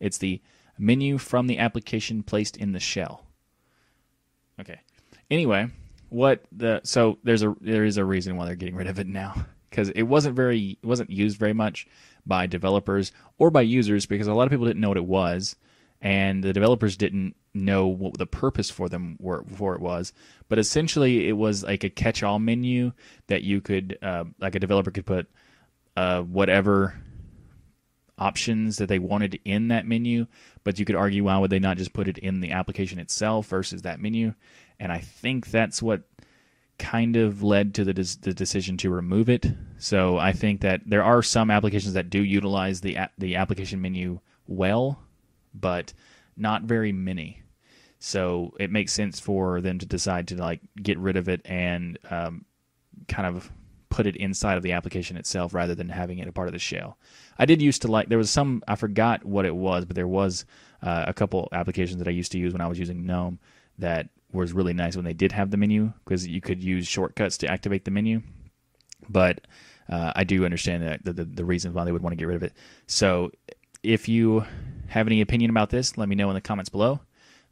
It's 0.00 0.18
the 0.18 0.40
menu 0.78 1.18
from 1.18 1.46
the 1.46 1.58
application 1.58 2.22
placed 2.22 2.56
in 2.56 2.72
the 2.72 2.80
shell. 2.80 3.26
Okay. 4.60 4.80
Anyway, 5.30 5.68
what 6.08 6.44
the 6.52 6.80
so 6.84 7.18
there's 7.24 7.42
a 7.42 7.54
there 7.60 7.84
is 7.84 7.96
a 7.96 8.04
reason 8.04 8.36
why 8.36 8.46
they're 8.46 8.54
getting 8.54 8.76
rid 8.76 8.86
of 8.86 8.98
it 8.98 9.06
now. 9.06 9.46
Because 9.70 9.90
it 9.90 10.04
wasn't 10.04 10.36
very 10.36 10.78
it 10.82 10.86
wasn't 10.86 11.10
used 11.10 11.38
very 11.38 11.52
much 11.52 11.86
by 12.24 12.46
developers 12.46 13.12
or 13.38 13.50
by 13.50 13.62
users 13.62 14.06
because 14.06 14.26
a 14.26 14.34
lot 14.34 14.44
of 14.44 14.50
people 14.50 14.66
didn't 14.66 14.80
know 14.80 14.88
what 14.88 14.96
it 14.96 15.04
was. 15.04 15.56
And 16.00 16.44
the 16.44 16.52
developers 16.52 16.96
didn't 16.96 17.34
know 17.54 17.86
what 17.86 18.18
the 18.18 18.26
purpose 18.26 18.70
for 18.70 18.88
them 18.88 19.16
were 19.18 19.44
for 19.54 19.74
it 19.74 19.80
was. 19.80 20.12
But 20.48 20.58
essentially 20.58 21.28
it 21.28 21.32
was 21.32 21.64
like 21.64 21.84
a 21.84 21.90
catch-all 21.90 22.38
menu 22.38 22.92
that 23.28 23.42
you 23.42 23.60
could 23.60 23.98
uh, 24.02 24.24
like 24.38 24.54
a 24.54 24.60
developer 24.60 24.90
could 24.90 25.06
put 25.06 25.26
uh, 25.96 26.22
whatever 26.22 26.94
options 28.18 28.76
that 28.76 28.88
they 28.88 28.98
wanted 28.98 29.40
in 29.44 29.68
that 29.68 29.86
menu. 29.86 30.26
But 30.64 30.78
you 30.78 30.84
could 30.84 30.96
argue 30.96 31.24
why 31.24 31.38
would 31.38 31.50
they 31.50 31.58
not 31.58 31.78
just 31.78 31.92
put 31.92 32.08
it 32.08 32.18
in 32.18 32.40
the 32.40 32.52
application 32.52 32.98
itself 32.98 33.46
versus 33.48 33.82
that 33.82 34.00
menu 34.00 34.34
and 34.80 34.92
i 34.92 34.98
think 34.98 35.50
that's 35.50 35.82
what 35.82 36.02
kind 36.78 37.16
of 37.16 37.42
led 37.42 37.74
to 37.74 37.84
the, 37.84 37.94
des- 37.94 38.18
the 38.20 38.34
decision 38.34 38.76
to 38.78 38.90
remove 38.90 39.28
it. 39.28 39.46
So 39.78 40.18
I 40.18 40.32
think 40.32 40.60
that 40.60 40.82
there 40.86 41.02
are 41.02 41.22
some 41.22 41.50
applications 41.50 41.94
that 41.94 42.10
do 42.10 42.22
utilize 42.22 42.80
the 42.80 42.96
a- 42.96 43.10
the 43.18 43.36
application 43.36 43.80
menu 43.80 44.20
well, 44.46 45.00
but 45.54 45.92
not 46.36 46.62
very 46.62 46.92
many. 46.92 47.42
So 47.98 48.54
it 48.60 48.70
makes 48.70 48.92
sense 48.92 49.18
for 49.18 49.60
them 49.60 49.78
to 49.78 49.86
decide 49.86 50.28
to 50.28 50.36
like 50.36 50.60
get 50.82 50.98
rid 50.98 51.16
of 51.16 51.28
it 51.28 51.40
and 51.44 51.98
um, 52.10 52.44
kind 53.08 53.26
of 53.26 53.50
put 53.88 54.06
it 54.06 54.16
inside 54.16 54.56
of 54.56 54.62
the 54.62 54.72
application 54.72 55.16
itself 55.16 55.54
rather 55.54 55.74
than 55.74 55.88
having 55.88 56.18
it 56.18 56.28
a 56.28 56.32
part 56.32 56.48
of 56.48 56.52
the 56.52 56.58
shell. 56.58 56.98
I 57.38 57.46
did 57.46 57.62
used 57.62 57.82
to 57.82 57.88
like 57.88 58.08
there 58.08 58.18
was 58.18 58.30
some 58.30 58.62
I 58.68 58.74
forgot 58.74 59.24
what 59.24 59.46
it 59.46 59.56
was, 59.56 59.86
but 59.86 59.96
there 59.96 60.08
was 60.08 60.44
uh, 60.82 61.04
a 61.06 61.14
couple 61.14 61.48
applications 61.52 61.98
that 61.98 62.08
I 62.08 62.12
used 62.12 62.32
to 62.32 62.38
use 62.38 62.52
when 62.52 62.60
I 62.60 62.66
was 62.66 62.78
using 62.78 63.06
GNOME 63.06 63.38
that 63.78 64.08
was 64.36 64.52
really 64.52 64.72
nice 64.72 64.96
when 64.96 65.04
they 65.04 65.12
did 65.12 65.32
have 65.32 65.50
the 65.50 65.56
menu 65.56 65.92
because 66.04 66.26
you 66.26 66.40
could 66.40 66.62
use 66.62 66.86
shortcuts 66.86 67.38
to 67.38 67.48
activate 67.48 67.84
the 67.84 67.90
menu. 67.90 68.22
But 69.08 69.46
uh, 69.88 70.12
I 70.14 70.24
do 70.24 70.44
understand 70.44 70.82
that 70.82 71.04
the, 71.04 71.12
the, 71.12 71.24
the 71.24 71.44
reasons 71.44 71.74
why 71.74 71.84
they 71.84 71.92
would 71.92 72.02
want 72.02 72.12
to 72.12 72.16
get 72.16 72.28
rid 72.28 72.36
of 72.36 72.42
it. 72.42 72.52
So 72.86 73.30
if 73.82 74.08
you 74.08 74.44
have 74.88 75.06
any 75.06 75.20
opinion 75.20 75.50
about 75.50 75.70
this, 75.70 75.96
let 75.98 76.08
me 76.08 76.14
know 76.14 76.28
in 76.30 76.34
the 76.34 76.40
comments 76.40 76.70
below. 76.70 77.00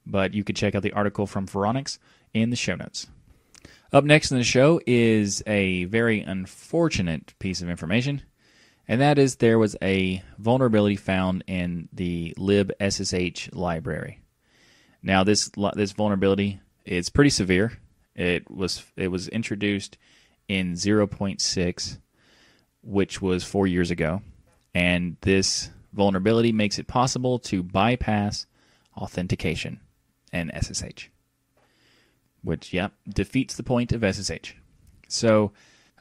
But 0.07 0.35
you 0.35 0.45
could 0.45 0.57
check 0.57 0.74
out 0.74 0.82
the 0.82 0.93
article 0.93 1.26
from 1.26 1.47
Phoronix 1.47 1.99
in 2.32 2.51
the 2.51 2.57
show 2.57 2.74
notes. 2.74 3.07
Up 3.93 4.05
next 4.05 4.32
in 4.32 4.39
the 4.39 4.45
show 4.45 4.80
is 4.87 5.43
a 5.47 5.85
very 5.85 6.20
unfortunate 6.20 7.32
piece 7.39 7.62
of 7.62 7.70
information, 7.70 8.22
and 8.89 9.01
that 9.01 9.18
is 9.18 9.37
there 9.37 9.59
was 9.59 9.76
a 9.80 10.22
vulnerability 10.37 10.97
found 10.97 11.45
in 11.47 11.89
the 11.93 12.35
libssh 12.37 13.55
library. 13.55 14.20
Now, 15.01 15.22
this 15.22 15.51
this 15.74 15.93
vulnerability 15.93 16.61
is 16.85 17.11
pretty 17.11 17.30
severe. 17.30 17.78
It 18.14 18.51
was 18.51 18.85
it 18.97 19.09
was 19.09 19.28
introduced 19.28 19.99
in 20.49 20.74
0.6, 20.74 21.99
which 22.82 23.22
was 23.22 23.45
four 23.45 23.66
years 23.66 23.91
ago, 23.91 24.22
and 24.74 25.16
this 25.22 25.70
vulnerability 25.93 26.53
makes 26.53 26.78
it 26.78 26.87
possible 26.87 27.39
to 27.39 27.62
bypass 27.62 28.47
authentication 28.97 29.80
and 30.32 30.53
SSH, 30.61 31.09
which 32.43 32.72
yep 32.72 32.93
defeats 33.09 33.57
the 33.57 33.62
point 33.62 33.93
of 33.93 34.03
SSH. 34.03 34.55
So 35.09 35.53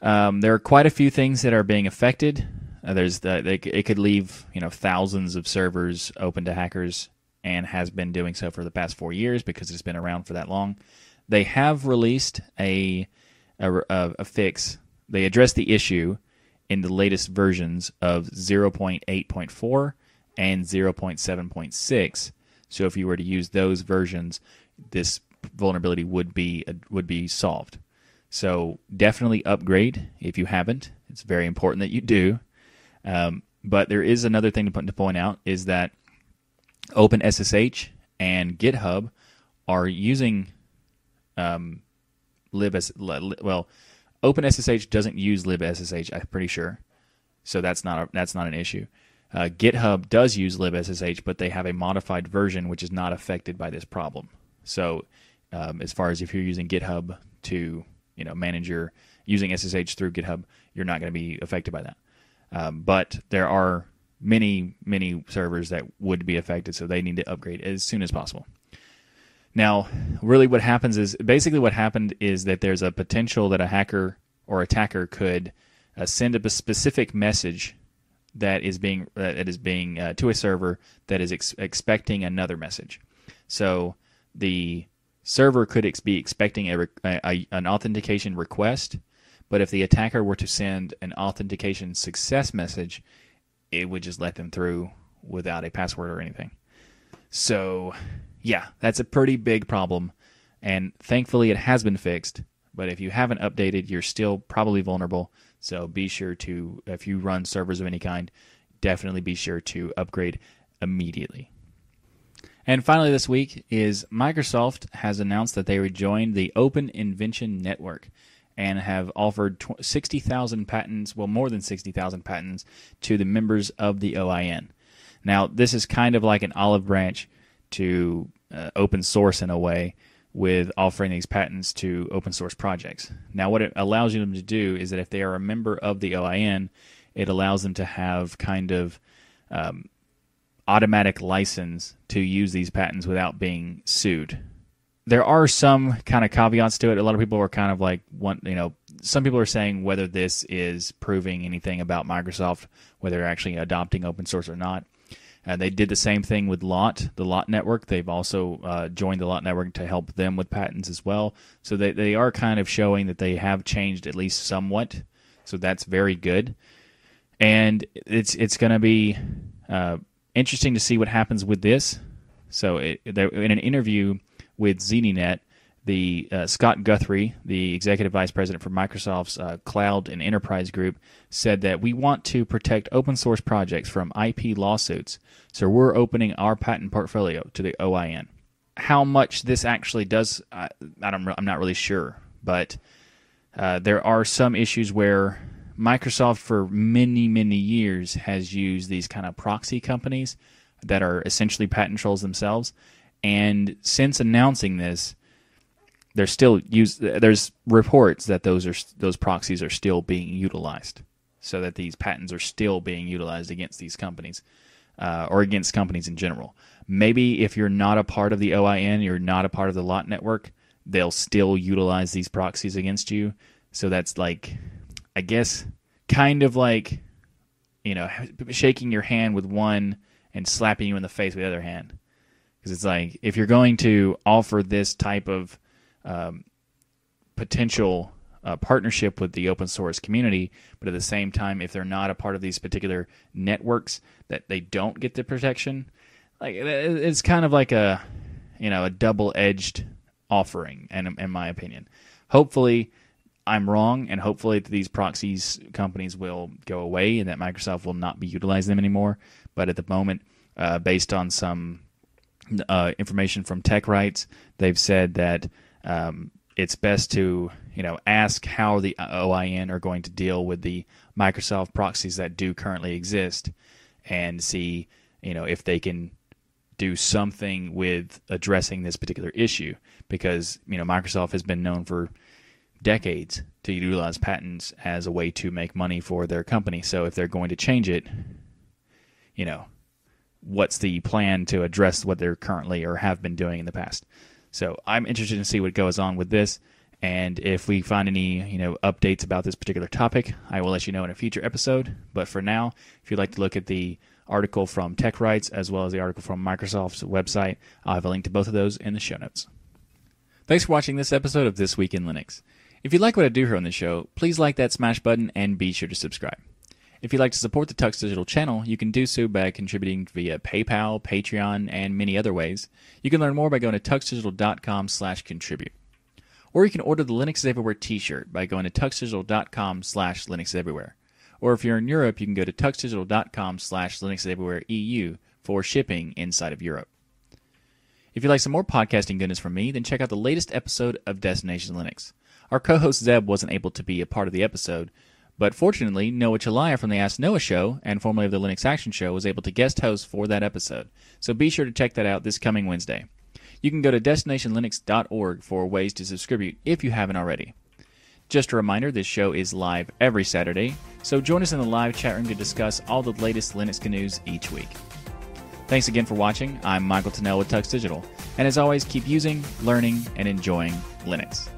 um, 0.02 0.40
there 0.40 0.54
are 0.54 0.58
quite 0.58 0.86
a 0.86 0.90
few 0.90 1.10
things 1.10 1.42
that 1.42 1.52
are 1.52 1.62
being 1.62 1.86
affected. 1.86 2.46
Uh, 2.86 2.92
there's 2.92 3.20
the, 3.20 3.38
it 3.76 3.84
could 3.84 3.98
leave 3.98 4.44
you 4.54 4.60
know 4.60 4.70
thousands 4.70 5.36
of 5.36 5.48
servers 5.48 6.12
open 6.16 6.44
to 6.44 6.54
hackers 6.54 7.08
and 7.44 7.66
has 7.66 7.90
been 7.90 8.10
doing 8.10 8.34
so 8.34 8.50
for 8.50 8.64
the 8.64 8.70
past 8.70 8.96
four 8.96 9.12
years 9.12 9.42
because 9.42 9.70
it's 9.70 9.82
been 9.82 9.96
around 9.96 10.24
for 10.24 10.32
that 10.32 10.48
long. 10.48 10.76
They 11.28 11.44
have 11.44 11.86
released 11.86 12.40
a 12.58 13.06
a, 13.60 13.82
a 13.90 14.24
fix. 14.24 14.78
They 15.08 15.24
address 15.24 15.52
the 15.52 15.72
issue 15.72 16.16
in 16.68 16.80
the 16.80 16.92
latest 16.92 17.28
versions 17.28 17.92
of 18.00 18.26
0.8.4 18.30 19.92
and 20.36 20.64
0.7.6. 20.64 22.32
So 22.68 22.84
if 22.84 22.96
you 22.96 23.06
were 23.06 23.16
to 23.16 23.22
use 23.22 23.50
those 23.50 23.82
versions, 23.82 24.40
this 24.90 25.20
vulnerability 25.54 26.02
would 26.02 26.34
be 26.34 26.64
would 26.90 27.06
be 27.06 27.28
solved. 27.28 27.78
So 28.30 28.80
definitely 28.94 29.44
upgrade 29.44 30.08
if 30.18 30.36
you 30.36 30.46
haven't. 30.46 30.90
It's 31.08 31.22
very 31.22 31.46
important 31.46 31.80
that 31.80 31.92
you 31.92 32.00
do. 32.00 32.40
Um, 33.04 33.42
but 33.62 33.88
there 33.88 34.02
is 34.02 34.24
another 34.24 34.50
thing 34.50 34.64
to, 34.64 34.70
put, 34.70 34.86
to 34.86 34.92
point 34.92 35.16
out 35.16 35.38
is 35.44 35.66
that 35.66 35.92
OpenSSH 36.92 37.88
and 38.20 38.58
GitHub 38.58 39.10
are 39.66 39.86
using 39.86 40.52
um, 41.36 41.82
libs. 42.52 42.92
Well, 42.96 43.68
OpenSSH 44.22 44.90
doesn't 44.90 45.18
use 45.18 45.44
libssh. 45.44 46.12
I'm 46.12 46.26
pretty 46.26 46.46
sure, 46.46 46.80
so 47.42 47.60
that's 47.60 47.84
not 47.84 47.98
a, 47.98 48.08
that's 48.12 48.34
not 48.34 48.46
an 48.46 48.54
issue. 48.54 48.86
Uh, 49.32 49.48
GitHub 49.48 50.08
does 50.08 50.36
use 50.36 50.58
libssh, 50.58 51.24
but 51.24 51.38
they 51.38 51.48
have 51.48 51.66
a 51.66 51.72
modified 51.72 52.28
version 52.28 52.68
which 52.68 52.82
is 52.82 52.92
not 52.92 53.12
affected 53.12 53.58
by 53.58 53.70
this 53.70 53.84
problem. 53.84 54.28
So, 54.62 55.06
um, 55.52 55.82
as 55.82 55.92
far 55.92 56.10
as 56.10 56.22
if 56.22 56.32
you're 56.32 56.42
using 56.42 56.68
GitHub 56.68 57.18
to 57.44 57.84
you 58.16 58.24
know 58.24 58.34
manage 58.34 58.68
your 58.68 58.92
using 59.26 59.56
SSH 59.56 59.94
through 59.94 60.12
GitHub, 60.12 60.44
you're 60.74 60.84
not 60.84 61.00
going 61.00 61.12
to 61.12 61.18
be 61.18 61.38
affected 61.42 61.72
by 61.72 61.82
that. 61.82 61.96
Um, 62.52 62.82
but 62.82 63.18
there 63.30 63.48
are 63.48 63.86
many, 64.24 64.74
many 64.84 65.24
servers 65.28 65.68
that 65.68 65.84
would 66.00 66.26
be 66.26 66.36
affected, 66.36 66.74
so 66.74 66.86
they 66.86 67.02
need 67.02 67.16
to 67.16 67.30
upgrade 67.30 67.60
as 67.60 67.82
soon 67.82 68.02
as 68.02 68.10
possible. 68.10 68.46
Now, 69.54 69.86
really, 70.20 70.46
what 70.46 70.60
happens 70.60 70.96
is 70.96 71.14
basically 71.16 71.60
what 71.60 71.72
happened 71.72 72.14
is 72.18 72.44
that 72.44 72.60
there's 72.60 72.82
a 72.82 72.90
potential 72.90 73.48
that 73.50 73.60
a 73.60 73.68
hacker 73.68 74.18
or 74.46 74.62
attacker 74.62 75.06
could 75.06 75.52
uh, 75.96 76.06
send 76.06 76.34
a 76.34 76.50
specific 76.50 77.14
message 77.14 77.76
that 78.34 78.62
is 78.62 78.78
being 78.78 79.02
uh, 79.16 79.32
that 79.32 79.48
is 79.48 79.58
being 79.58 79.98
uh, 80.00 80.14
to 80.14 80.28
a 80.28 80.34
server 80.34 80.80
that 81.06 81.20
is 81.20 81.30
ex- 81.30 81.54
expecting 81.56 82.24
another 82.24 82.56
message. 82.56 83.00
So 83.46 83.94
the 84.34 84.86
server 85.22 85.66
could 85.66 85.86
ex- 85.86 86.00
be 86.00 86.18
expecting 86.18 86.68
a, 86.68 86.88
a, 87.04 87.46
an 87.52 87.66
authentication 87.66 88.34
request, 88.34 88.98
but 89.48 89.60
if 89.60 89.70
the 89.70 89.82
attacker 89.82 90.24
were 90.24 90.34
to 90.36 90.48
send 90.48 90.94
an 91.00 91.12
authentication 91.12 91.94
success 91.94 92.52
message, 92.52 93.02
it 93.80 93.88
would 93.88 94.02
just 94.02 94.20
let 94.20 94.34
them 94.34 94.50
through 94.50 94.90
without 95.22 95.64
a 95.64 95.70
password 95.70 96.10
or 96.10 96.20
anything. 96.20 96.50
So, 97.30 97.94
yeah, 98.42 98.66
that's 98.80 99.00
a 99.00 99.04
pretty 99.04 99.36
big 99.36 99.66
problem. 99.66 100.12
And 100.62 100.92
thankfully, 100.98 101.50
it 101.50 101.56
has 101.56 101.82
been 101.82 101.96
fixed. 101.96 102.42
But 102.74 102.88
if 102.88 103.00
you 103.00 103.10
haven't 103.10 103.40
updated, 103.40 103.88
you're 103.88 104.02
still 104.02 104.38
probably 104.38 104.80
vulnerable. 104.80 105.32
So 105.60 105.86
be 105.86 106.08
sure 106.08 106.34
to, 106.36 106.82
if 106.86 107.06
you 107.06 107.18
run 107.18 107.44
servers 107.44 107.80
of 107.80 107.86
any 107.86 107.98
kind, 107.98 108.30
definitely 108.80 109.20
be 109.20 109.34
sure 109.34 109.60
to 109.60 109.92
upgrade 109.96 110.40
immediately. 110.82 111.50
And 112.66 112.84
finally, 112.84 113.10
this 113.10 113.28
week 113.28 113.64
is 113.70 114.06
Microsoft 114.12 114.92
has 114.94 115.20
announced 115.20 115.54
that 115.54 115.66
they 115.66 115.78
would 115.78 115.94
join 115.94 116.32
the 116.32 116.52
Open 116.56 116.90
Invention 116.90 117.58
Network 117.58 118.10
and 118.56 118.78
have 118.78 119.10
offered 119.16 119.62
60,000 119.80 120.66
patents, 120.66 121.16
well, 121.16 121.26
more 121.26 121.50
than 121.50 121.60
60,000 121.60 122.24
patents 122.24 122.64
to 123.02 123.16
the 123.16 123.24
members 123.24 123.70
of 123.70 124.00
the 124.00 124.14
OIN. 124.14 124.68
Now, 125.24 125.46
this 125.46 125.74
is 125.74 125.86
kind 125.86 126.14
of 126.14 126.22
like 126.22 126.42
an 126.42 126.52
olive 126.52 126.86
branch 126.86 127.28
to 127.70 128.28
uh, 128.52 128.70
open 128.76 129.02
source 129.02 129.42
in 129.42 129.50
a 129.50 129.58
way 129.58 129.94
with 130.32 130.70
offering 130.76 131.10
these 131.10 131.26
patents 131.26 131.72
to 131.72 132.08
open 132.10 132.32
source 132.32 132.54
projects. 132.54 133.12
Now, 133.32 133.50
what 133.50 133.62
it 133.62 133.72
allows 133.76 134.12
them 134.12 134.34
to 134.34 134.42
do 134.42 134.76
is 134.76 134.90
that 134.90 134.98
if 134.98 135.10
they 135.10 135.22
are 135.22 135.34
a 135.34 135.40
member 135.40 135.76
of 135.76 136.00
the 136.00 136.12
OIN, 136.12 136.70
it 137.14 137.28
allows 137.28 137.62
them 137.62 137.74
to 137.74 137.84
have 137.84 138.36
kind 138.38 138.70
of 138.70 139.00
um, 139.50 139.88
automatic 140.66 141.20
license 141.20 141.96
to 142.08 142.20
use 142.20 142.52
these 142.52 142.70
patents 142.70 143.06
without 143.06 143.38
being 143.38 143.82
sued 143.84 144.38
there 145.06 145.24
are 145.24 145.46
some 145.46 145.94
kind 146.06 146.24
of 146.24 146.30
caveats 146.30 146.78
to 146.78 146.90
it. 146.90 146.98
A 146.98 147.02
lot 147.02 147.14
of 147.14 147.20
people 147.20 147.38
are 147.38 147.48
kind 147.48 147.70
of 147.72 147.80
like, 147.80 148.00
one, 148.18 148.40
you 148.44 148.54
know, 148.54 148.74
some 149.02 149.22
people 149.24 149.38
are 149.38 149.46
saying 149.46 149.84
whether 149.84 150.06
this 150.06 150.44
is 150.44 150.92
proving 150.92 151.44
anything 151.44 151.80
about 151.80 152.06
Microsoft, 152.06 152.66
whether 153.00 153.18
they're 153.18 153.26
actually 153.26 153.56
adopting 153.56 154.04
open 154.04 154.26
source 154.26 154.48
or 154.48 154.56
not. 154.56 154.84
Uh, 155.46 155.56
they 155.56 155.68
did 155.70 155.90
the 155.90 155.96
same 155.96 156.22
thing 156.22 156.46
with 156.46 156.62
Lot, 156.62 157.10
the 157.16 157.24
Lot 157.24 157.50
network. 157.50 157.86
They've 157.86 158.08
also 158.08 158.60
uh, 158.64 158.88
joined 158.88 159.20
the 159.20 159.26
Lot 159.26 159.42
network 159.44 159.74
to 159.74 159.86
help 159.86 160.14
them 160.14 160.36
with 160.36 160.48
patents 160.48 160.88
as 160.88 161.04
well. 161.04 161.34
So 161.62 161.76
they, 161.76 161.92
they 161.92 162.14
are 162.14 162.32
kind 162.32 162.58
of 162.58 162.68
showing 162.68 163.06
that 163.08 163.18
they 163.18 163.36
have 163.36 163.64
changed 163.64 164.06
at 164.06 164.14
least 164.14 164.46
somewhat. 164.46 165.02
So 165.44 165.58
that's 165.58 165.84
very 165.84 166.14
good. 166.16 166.54
and 167.40 167.84
it's 168.06 168.34
it's 168.36 168.56
going 168.56 168.72
to 168.72 168.78
be 168.78 169.18
uh, 169.68 169.98
interesting 170.34 170.74
to 170.74 170.80
see 170.80 170.98
what 170.98 171.08
happens 171.08 171.44
with 171.44 171.62
this. 171.62 171.98
So, 172.50 172.78
it, 172.78 173.00
in 173.04 173.50
an 173.50 173.58
interview 173.58 174.18
with 174.56 174.78
ZDNet, 174.78 175.40
the 175.84 176.28
uh, 176.32 176.46
Scott 176.46 176.82
Guthrie, 176.82 177.34
the 177.44 177.74
executive 177.74 178.12
vice 178.12 178.30
president 178.30 178.62
for 178.62 178.70
Microsoft's 178.70 179.38
uh, 179.38 179.58
Cloud 179.64 180.08
and 180.08 180.22
Enterprise 180.22 180.70
Group, 180.70 180.98
said 181.28 181.60
that 181.60 181.80
we 181.80 181.92
want 181.92 182.24
to 182.24 182.44
protect 182.44 182.88
open 182.90 183.16
source 183.16 183.40
projects 183.40 183.88
from 183.88 184.12
IP 184.20 184.56
lawsuits, 184.56 185.18
so 185.52 185.68
we're 185.68 185.94
opening 185.94 186.32
our 186.34 186.56
patent 186.56 186.90
portfolio 186.90 187.48
to 187.52 187.62
the 187.62 187.74
OIN. 187.78 188.28
How 188.76 189.04
much 189.04 189.42
this 189.42 189.64
actually 189.64 190.06
does, 190.06 190.42
I, 190.50 190.68
I 191.02 191.14
am 191.14 191.34
not 191.42 191.58
really 191.58 191.74
sure, 191.74 192.16
but 192.42 192.76
uh, 193.56 193.78
there 193.78 194.04
are 194.04 194.24
some 194.24 194.54
issues 194.54 194.92
where 194.92 195.38
Microsoft, 195.78 196.38
for 196.38 196.66
many, 196.68 197.28
many 197.28 197.56
years, 197.56 198.14
has 198.14 198.54
used 198.54 198.88
these 198.88 199.08
kind 199.08 199.26
of 199.26 199.36
proxy 199.36 199.80
companies 199.80 200.36
that 200.82 201.02
are 201.02 201.22
essentially 201.26 201.66
patent 201.66 201.98
trolls 201.98 202.22
themselves. 202.22 202.72
And 203.24 203.76
since 203.80 204.20
announcing 204.20 204.76
this, 204.76 205.16
there's 206.14 206.30
still 206.30 206.60
use. 206.60 206.98
There's 206.98 207.52
reports 207.66 208.26
that 208.26 208.42
those 208.42 208.66
are 208.66 208.74
those 208.98 209.16
proxies 209.16 209.62
are 209.62 209.70
still 209.70 210.02
being 210.02 210.28
utilized, 210.28 211.00
so 211.40 211.62
that 211.62 211.74
these 211.74 211.94
patents 211.94 212.34
are 212.34 212.38
still 212.38 212.82
being 212.82 213.08
utilized 213.08 213.50
against 213.50 213.78
these 213.78 213.96
companies, 213.96 214.42
uh, 214.98 215.26
or 215.30 215.40
against 215.40 215.72
companies 215.72 216.06
in 216.06 216.16
general. 216.16 216.54
Maybe 216.86 217.42
if 217.42 217.56
you're 217.56 217.70
not 217.70 217.96
a 217.96 218.04
part 218.04 218.34
of 218.34 218.40
the 218.40 218.52
OIN, 218.52 219.02
you're 219.02 219.18
not 219.18 219.46
a 219.46 219.48
part 219.48 219.70
of 219.70 219.74
the 219.74 219.82
lot 219.82 220.06
network, 220.06 220.52
they'll 220.84 221.10
still 221.10 221.56
utilize 221.56 222.12
these 222.12 222.28
proxies 222.28 222.76
against 222.76 223.10
you. 223.10 223.32
So 223.72 223.88
that's 223.88 224.18
like 224.18 224.54
I 225.16 225.22
guess, 225.22 225.64
kind 226.08 226.42
of 226.42 226.56
like, 226.56 227.00
you 227.84 227.94
know, 227.94 228.10
shaking 228.50 228.92
your 228.92 229.02
hand 229.02 229.34
with 229.34 229.46
one 229.46 229.96
and 230.34 230.46
slapping 230.46 230.88
you 230.88 230.96
in 230.96 231.02
the 231.02 231.08
face 231.08 231.34
with 231.34 231.42
the 231.42 231.48
other 231.48 231.62
hand. 231.62 231.98
Because 232.64 232.78
it's 232.78 232.84
like, 232.86 233.18
if 233.20 233.36
you're 233.36 233.44
going 233.44 233.76
to 233.78 234.16
offer 234.24 234.62
this 234.62 234.94
type 234.94 235.28
of 235.28 235.58
um, 236.02 236.44
potential 237.36 238.10
uh, 238.42 238.56
partnership 238.56 239.20
with 239.20 239.32
the 239.32 239.50
open 239.50 239.66
source 239.66 240.00
community, 240.00 240.50
but 240.78 240.88
at 240.88 240.94
the 240.94 241.00
same 241.02 241.30
time, 241.30 241.60
if 241.60 241.72
they're 241.72 241.84
not 241.84 242.08
a 242.08 242.14
part 242.14 242.34
of 242.34 242.40
these 242.40 242.58
particular 242.58 243.06
networks, 243.34 244.00
that 244.28 244.48
they 244.48 244.60
don't 244.60 244.98
get 244.98 245.12
the 245.12 245.22
protection, 245.22 245.90
like 246.40 246.54
it's 246.54 247.20
kind 247.20 247.44
of 247.44 247.52
like 247.52 247.70
a, 247.70 248.00
you 248.58 248.70
know, 248.70 248.84
a 248.84 248.90
double 248.90 249.30
edged 249.36 249.84
offering, 250.30 250.88
in, 250.90 251.14
in 251.18 251.30
my 251.30 251.48
opinion. 251.48 251.86
Hopefully, 252.30 252.92
I'm 253.46 253.68
wrong, 253.68 254.08
and 254.08 254.22
hopefully 254.22 254.60
these 254.60 254.88
proxies 254.88 255.60
companies 255.74 256.16
will 256.16 256.50
go 256.64 256.78
away 256.78 257.18
and 257.18 257.28
that 257.28 257.38
Microsoft 257.38 257.84
will 257.84 257.92
not 257.92 258.18
be 258.18 258.26
utilizing 258.26 258.70
them 258.70 258.78
anymore. 258.78 259.18
But 259.54 259.68
at 259.68 259.76
the 259.76 259.84
moment, 259.86 260.22
uh, 260.56 260.78
based 260.78 261.12
on 261.12 261.28
some 261.28 261.80
uh, 262.68 262.92
information 262.98 263.44
from 263.44 263.62
TechRights, 263.62 264.26
they've 264.58 264.78
said 264.78 265.14
that 265.14 265.48
um, 265.84 266.30
it's 266.56 266.76
best 266.76 267.12
to 267.12 267.50
you 267.74 267.82
know 267.82 267.98
ask 268.06 268.44
how 268.44 268.80
the 268.80 268.96
OIN 268.98 269.70
are 269.70 269.80
going 269.80 270.02
to 270.02 270.10
deal 270.10 270.44
with 270.44 270.62
the 270.62 270.84
Microsoft 271.18 271.74
proxies 271.74 272.16
that 272.16 272.36
do 272.36 272.54
currently 272.54 272.94
exist, 272.94 273.50
and 274.04 274.42
see 274.42 274.88
you 275.22 275.34
know 275.34 275.44
if 275.44 275.64
they 275.64 275.80
can 275.80 276.10
do 276.76 276.96
something 276.96 277.74
with 277.74 278.20
addressing 278.28 278.82
this 278.82 278.96
particular 278.96 279.30
issue 279.30 279.74
because 280.08 280.58
you 280.66 280.76
know 280.78 280.84
Microsoft 280.84 281.32
has 281.32 281.42
been 281.42 281.62
known 281.62 281.84
for 281.84 282.08
decades 282.82 283.42
to 283.62 283.72
utilize 283.72 284.18
patents 284.18 284.72
as 284.84 285.06
a 285.06 285.12
way 285.12 285.30
to 285.30 285.50
make 285.50 285.74
money 285.74 286.00
for 286.00 286.26
their 286.26 286.44
company. 286.44 286.82
So 286.82 287.06
if 287.06 287.14
they're 287.14 287.26
going 287.26 287.48
to 287.48 287.56
change 287.56 287.88
it, 287.88 288.04
you 289.34 289.44
know, 289.44 289.64
what's 290.44 290.78
the 290.78 291.00
plan 291.00 291.46
to 291.46 291.62
address 291.62 292.04
what 292.04 292.18
they're 292.18 292.36
currently 292.36 292.84
or 292.84 292.96
have 292.96 293.22
been 293.22 293.36
doing 293.36 293.60
in 293.60 293.66
the 293.66 293.72
past? 293.72 294.06
So 294.50 294.76
I'm 294.86 295.06
interested 295.06 295.36
to 295.36 295.44
see 295.44 295.60
what 295.60 295.74
goes 295.74 295.98
on 295.98 296.16
with 296.16 296.30
this. 296.30 296.60
And 297.02 297.38
if 297.40 297.68
we 297.68 297.82
find 297.82 298.08
any, 298.08 298.48
you 298.50 298.58
know, 298.58 298.78
updates 298.82 299.24
about 299.24 299.44
this 299.44 299.54
particular 299.54 299.88
topic, 299.88 300.32
I 300.48 300.60
will 300.60 300.70
let 300.70 300.86
you 300.86 300.92
know 300.92 301.04
in 301.04 301.10
a 301.10 301.14
future 301.14 301.44
episode. 301.44 301.94
But 302.14 302.28
for 302.28 302.40
now, 302.40 302.72
if 303.02 303.10
you'd 303.10 303.18
like 303.18 303.32
to 303.32 303.40
look 303.40 303.56
at 303.56 303.66
the 303.66 303.98
article 304.26 304.66
from 304.66 304.94
TechRights 304.94 305.52
as 305.52 305.70
well 305.70 305.84
as 305.84 305.92
the 305.92 306.00
article 306.00 306.22
from 306.22 306.42
Microsoft's 306.42 307.02
website, 307.02 307.56
I'll 307.84 307.94
have 307.94 308.04
a 308.04 308.08
link 308.08 308.24
to 308.24 308.30
both 308.30 308.46
of 308.46 308.54
those 308.54 308.76
in 308.76 308.94
the 308.94 309.00
show 309.00 309.16
notes. 309.16 309.46
Thanks 310.46 310.64
for 310.64 310.72
watching 310.72 310.96
this 310.96 311.12
episode 311.12 311.46
of 311.46 311.56
This 311.56 311.76
Week 311.76 311.94
in 311.94 312.04
Linux. 312.04 312.42
If 312.82 312.92
you 312.92 312.98
like 312.98 313.16
what 313.16 313.26
I 313.26 313.30
do 313.30 313.46
here 313.46 313.56
on 313.56 313.64
the 313.64 313.70
show, 313.70 314.08
please 314.14 314.38
like 314.38 314.56
that 314.56 314.72
smash 314.72 315.00
button 315.00 315.32
and 315.34 315.58
be 315.58 315.72
sure 315.72 315.88
to 315.88 315.94
subscribe. 315.94 316.38
If 317.04 317.12
you'd 317.12 317.18
like 317.18 317.32
to 317.32 317.38
support 317.38 317.68
the 317.68 317.74
Tux 317.74 318.00
Digital 318.00 318.24
channel, 318.24 318.64
you 318.64 318.78
can 318.78 318.90
do 318.90 319.04
so 319.04 319.28
by 319.28 319.50
contributing 319.50 320.08
via 320.14 320.38
PayPal, 320.38 321.02
Patreon, 321.02 321.68
and 321.70 321.98
many 321.98 322.16
other 322.16 322.32
ways. 322.32 322.68
You 323.02 323.10
can 323.10 323.20
learn 323.20 323.34
more 323.34 323.50
by 323.50 323.58
going 323.58 323.78
to 323.78 323.78
tuxdigital.com 323.78 324.88
slash 324.88 325.20
contribute. 325.20 325.74
Or 326.54 326.64
you 326.64 326.70
can 326.70 326.80
order 326.80 327.04
the 327.04 327.12
Linux 327.12 327.36
is 327.36 327.44
Everywhere 327.44 327.74
t-shirt 327.74 328.32
by 328.32 328.46
going 328.46 328.64
to 328.64 328.70
tuxdigital.com 328.70 329.82
slash 329.82 330.24
Linux 330.24 330.54
Everywhere. 330.54 330.96
Or 331.42 331.52
if 331.52 331.62
you're 331.62 331.76
in 331.76 331.88
Europe, 331.88 332.22
you 332.22 332.26
can 332.26 332.32
go 332.32 332.44
to 332.44 332.52
tuxdigital.com 332.54 333.58
slash 333.58 334.00
Linux 334.00 334.26
Everywhere 334.26 334.62
EU 334.68 335.18
for 335.42 335.62
shipping 335.62 336.14
inside 336.16 336.54
of 336.54 336.62
Europe. 336.62 336.88
If 338.14 338.24
you'd 338.24 338.30
like 338.30 338.40
some 338.40 338.52
more 338.52 338.64
podcasting 338.64 339.18
goodness 339.18 339.38
from 339.38 339.52
me, 339.52 339.72
then 339.72 339.84
check 339.84 340.00
out 340.00 340.08
the 340.08 340.16
latest 340.16 340.54
episode 340.54 340.98
of 341.06 341.20
Destination 341.20 341.76
Linux. 341.76 342.14
Our 342.50 342.60
co 342.60 342.78
host 342.78 343.02
Zeb 343.02 343.26
wasn't 343.26 343.52
able 343.52 343.72
to 343.72 343.82
be 343.82 344.00
a 344.00 344.06
part 344.06 344.26
of 344.26 344.32
the 344.32 344.42
episode, 344.42 344.90
but 345.38 345.54
fortunately, 345.54 346.10
Noah 346.10 346.38
Chelliah 346.38 346.78
from 346.78 346.90
the 346.90 346.98
Ask 346.98 347.18
Noah 347.18 347.40
show 347.40 347.80
and 347.82 348.00
formerly 348.00 348.26
of 348.26 348.32
the 348.32 348.40
Linux 348.40 348.64
Action 348.64 348.92
Show 348.92 349.12
was 349.12 349.26
able 349.26 349.42
to 349.42 349.50
guest 349.50 349.80
host 349.80 350.06
for 350.06 350.26
that 350.26 350.42
episode. 350.42 350.88
So 351.20 351.34
be 351.34 351.50
sure 351.50 351.64
to 351.64 351.72
check 351.72 351.94
that 351.94 352.06
out 352.06 352.22
this 352.22 352.38
coming 352.38 352.66
Wednesday. 352.66 353.06
You 353.60 353.70
can 353.70 353.82
go 353.82 353.90
to 353.90 354.00
destinationlinux.org 354.00 355.42
for 355.42 355.66
ways 355.66 355.92
to 355.94 356.04
subscribe 356.04 356.54
if 356.64 356.84
you 356.84 356.90
haven't 356.90 357.16
already. 357.16 357.54
Just 358.28 358.52
a 358.52 358.56
reminder 358.56 358.90
this 358.90 359.06
show 359.06 359.32
is 359.32 359.52
live 359.52 359.90
every 360.00 360.24
Saturday, 360.24 360.76
so 361.02 361.20
join 361.20 361.42
us 361.42 361.52
in 361.52 361.60
the 361.60 361.64
live 361.64 361.94
chat 361.96 362.16
room 362.16 362.26
to 362.26 362.34
discuss 362.34 362.80
all 362.88 363.02
the 363.02 363.12
latest 363.22 363.54
Linux 363.54 363.84
news 363.88 364.20
each 364.26 364.50
week. 364.50 364.68
Thanks 365.66 365.88
again 365.88 366.06
for 366.06 366.14
watching. 366.14 366.58
I'm 366.62 366.84
Michael 366.84 367.10
Tunnell 367.10 367.38
with 367.38 367.50
Tux 367.50 367.70
Digital, 367.70 368.04
and 368.38 368.46
as 368.46 368.58
always, 368.58 368.84
keep 368.84 369.06
using, 369.08 369.42
learning, 369.62 370.06
and 370.16 370.28
enjoying 370.28 370.72
Linux. 371.04 371.48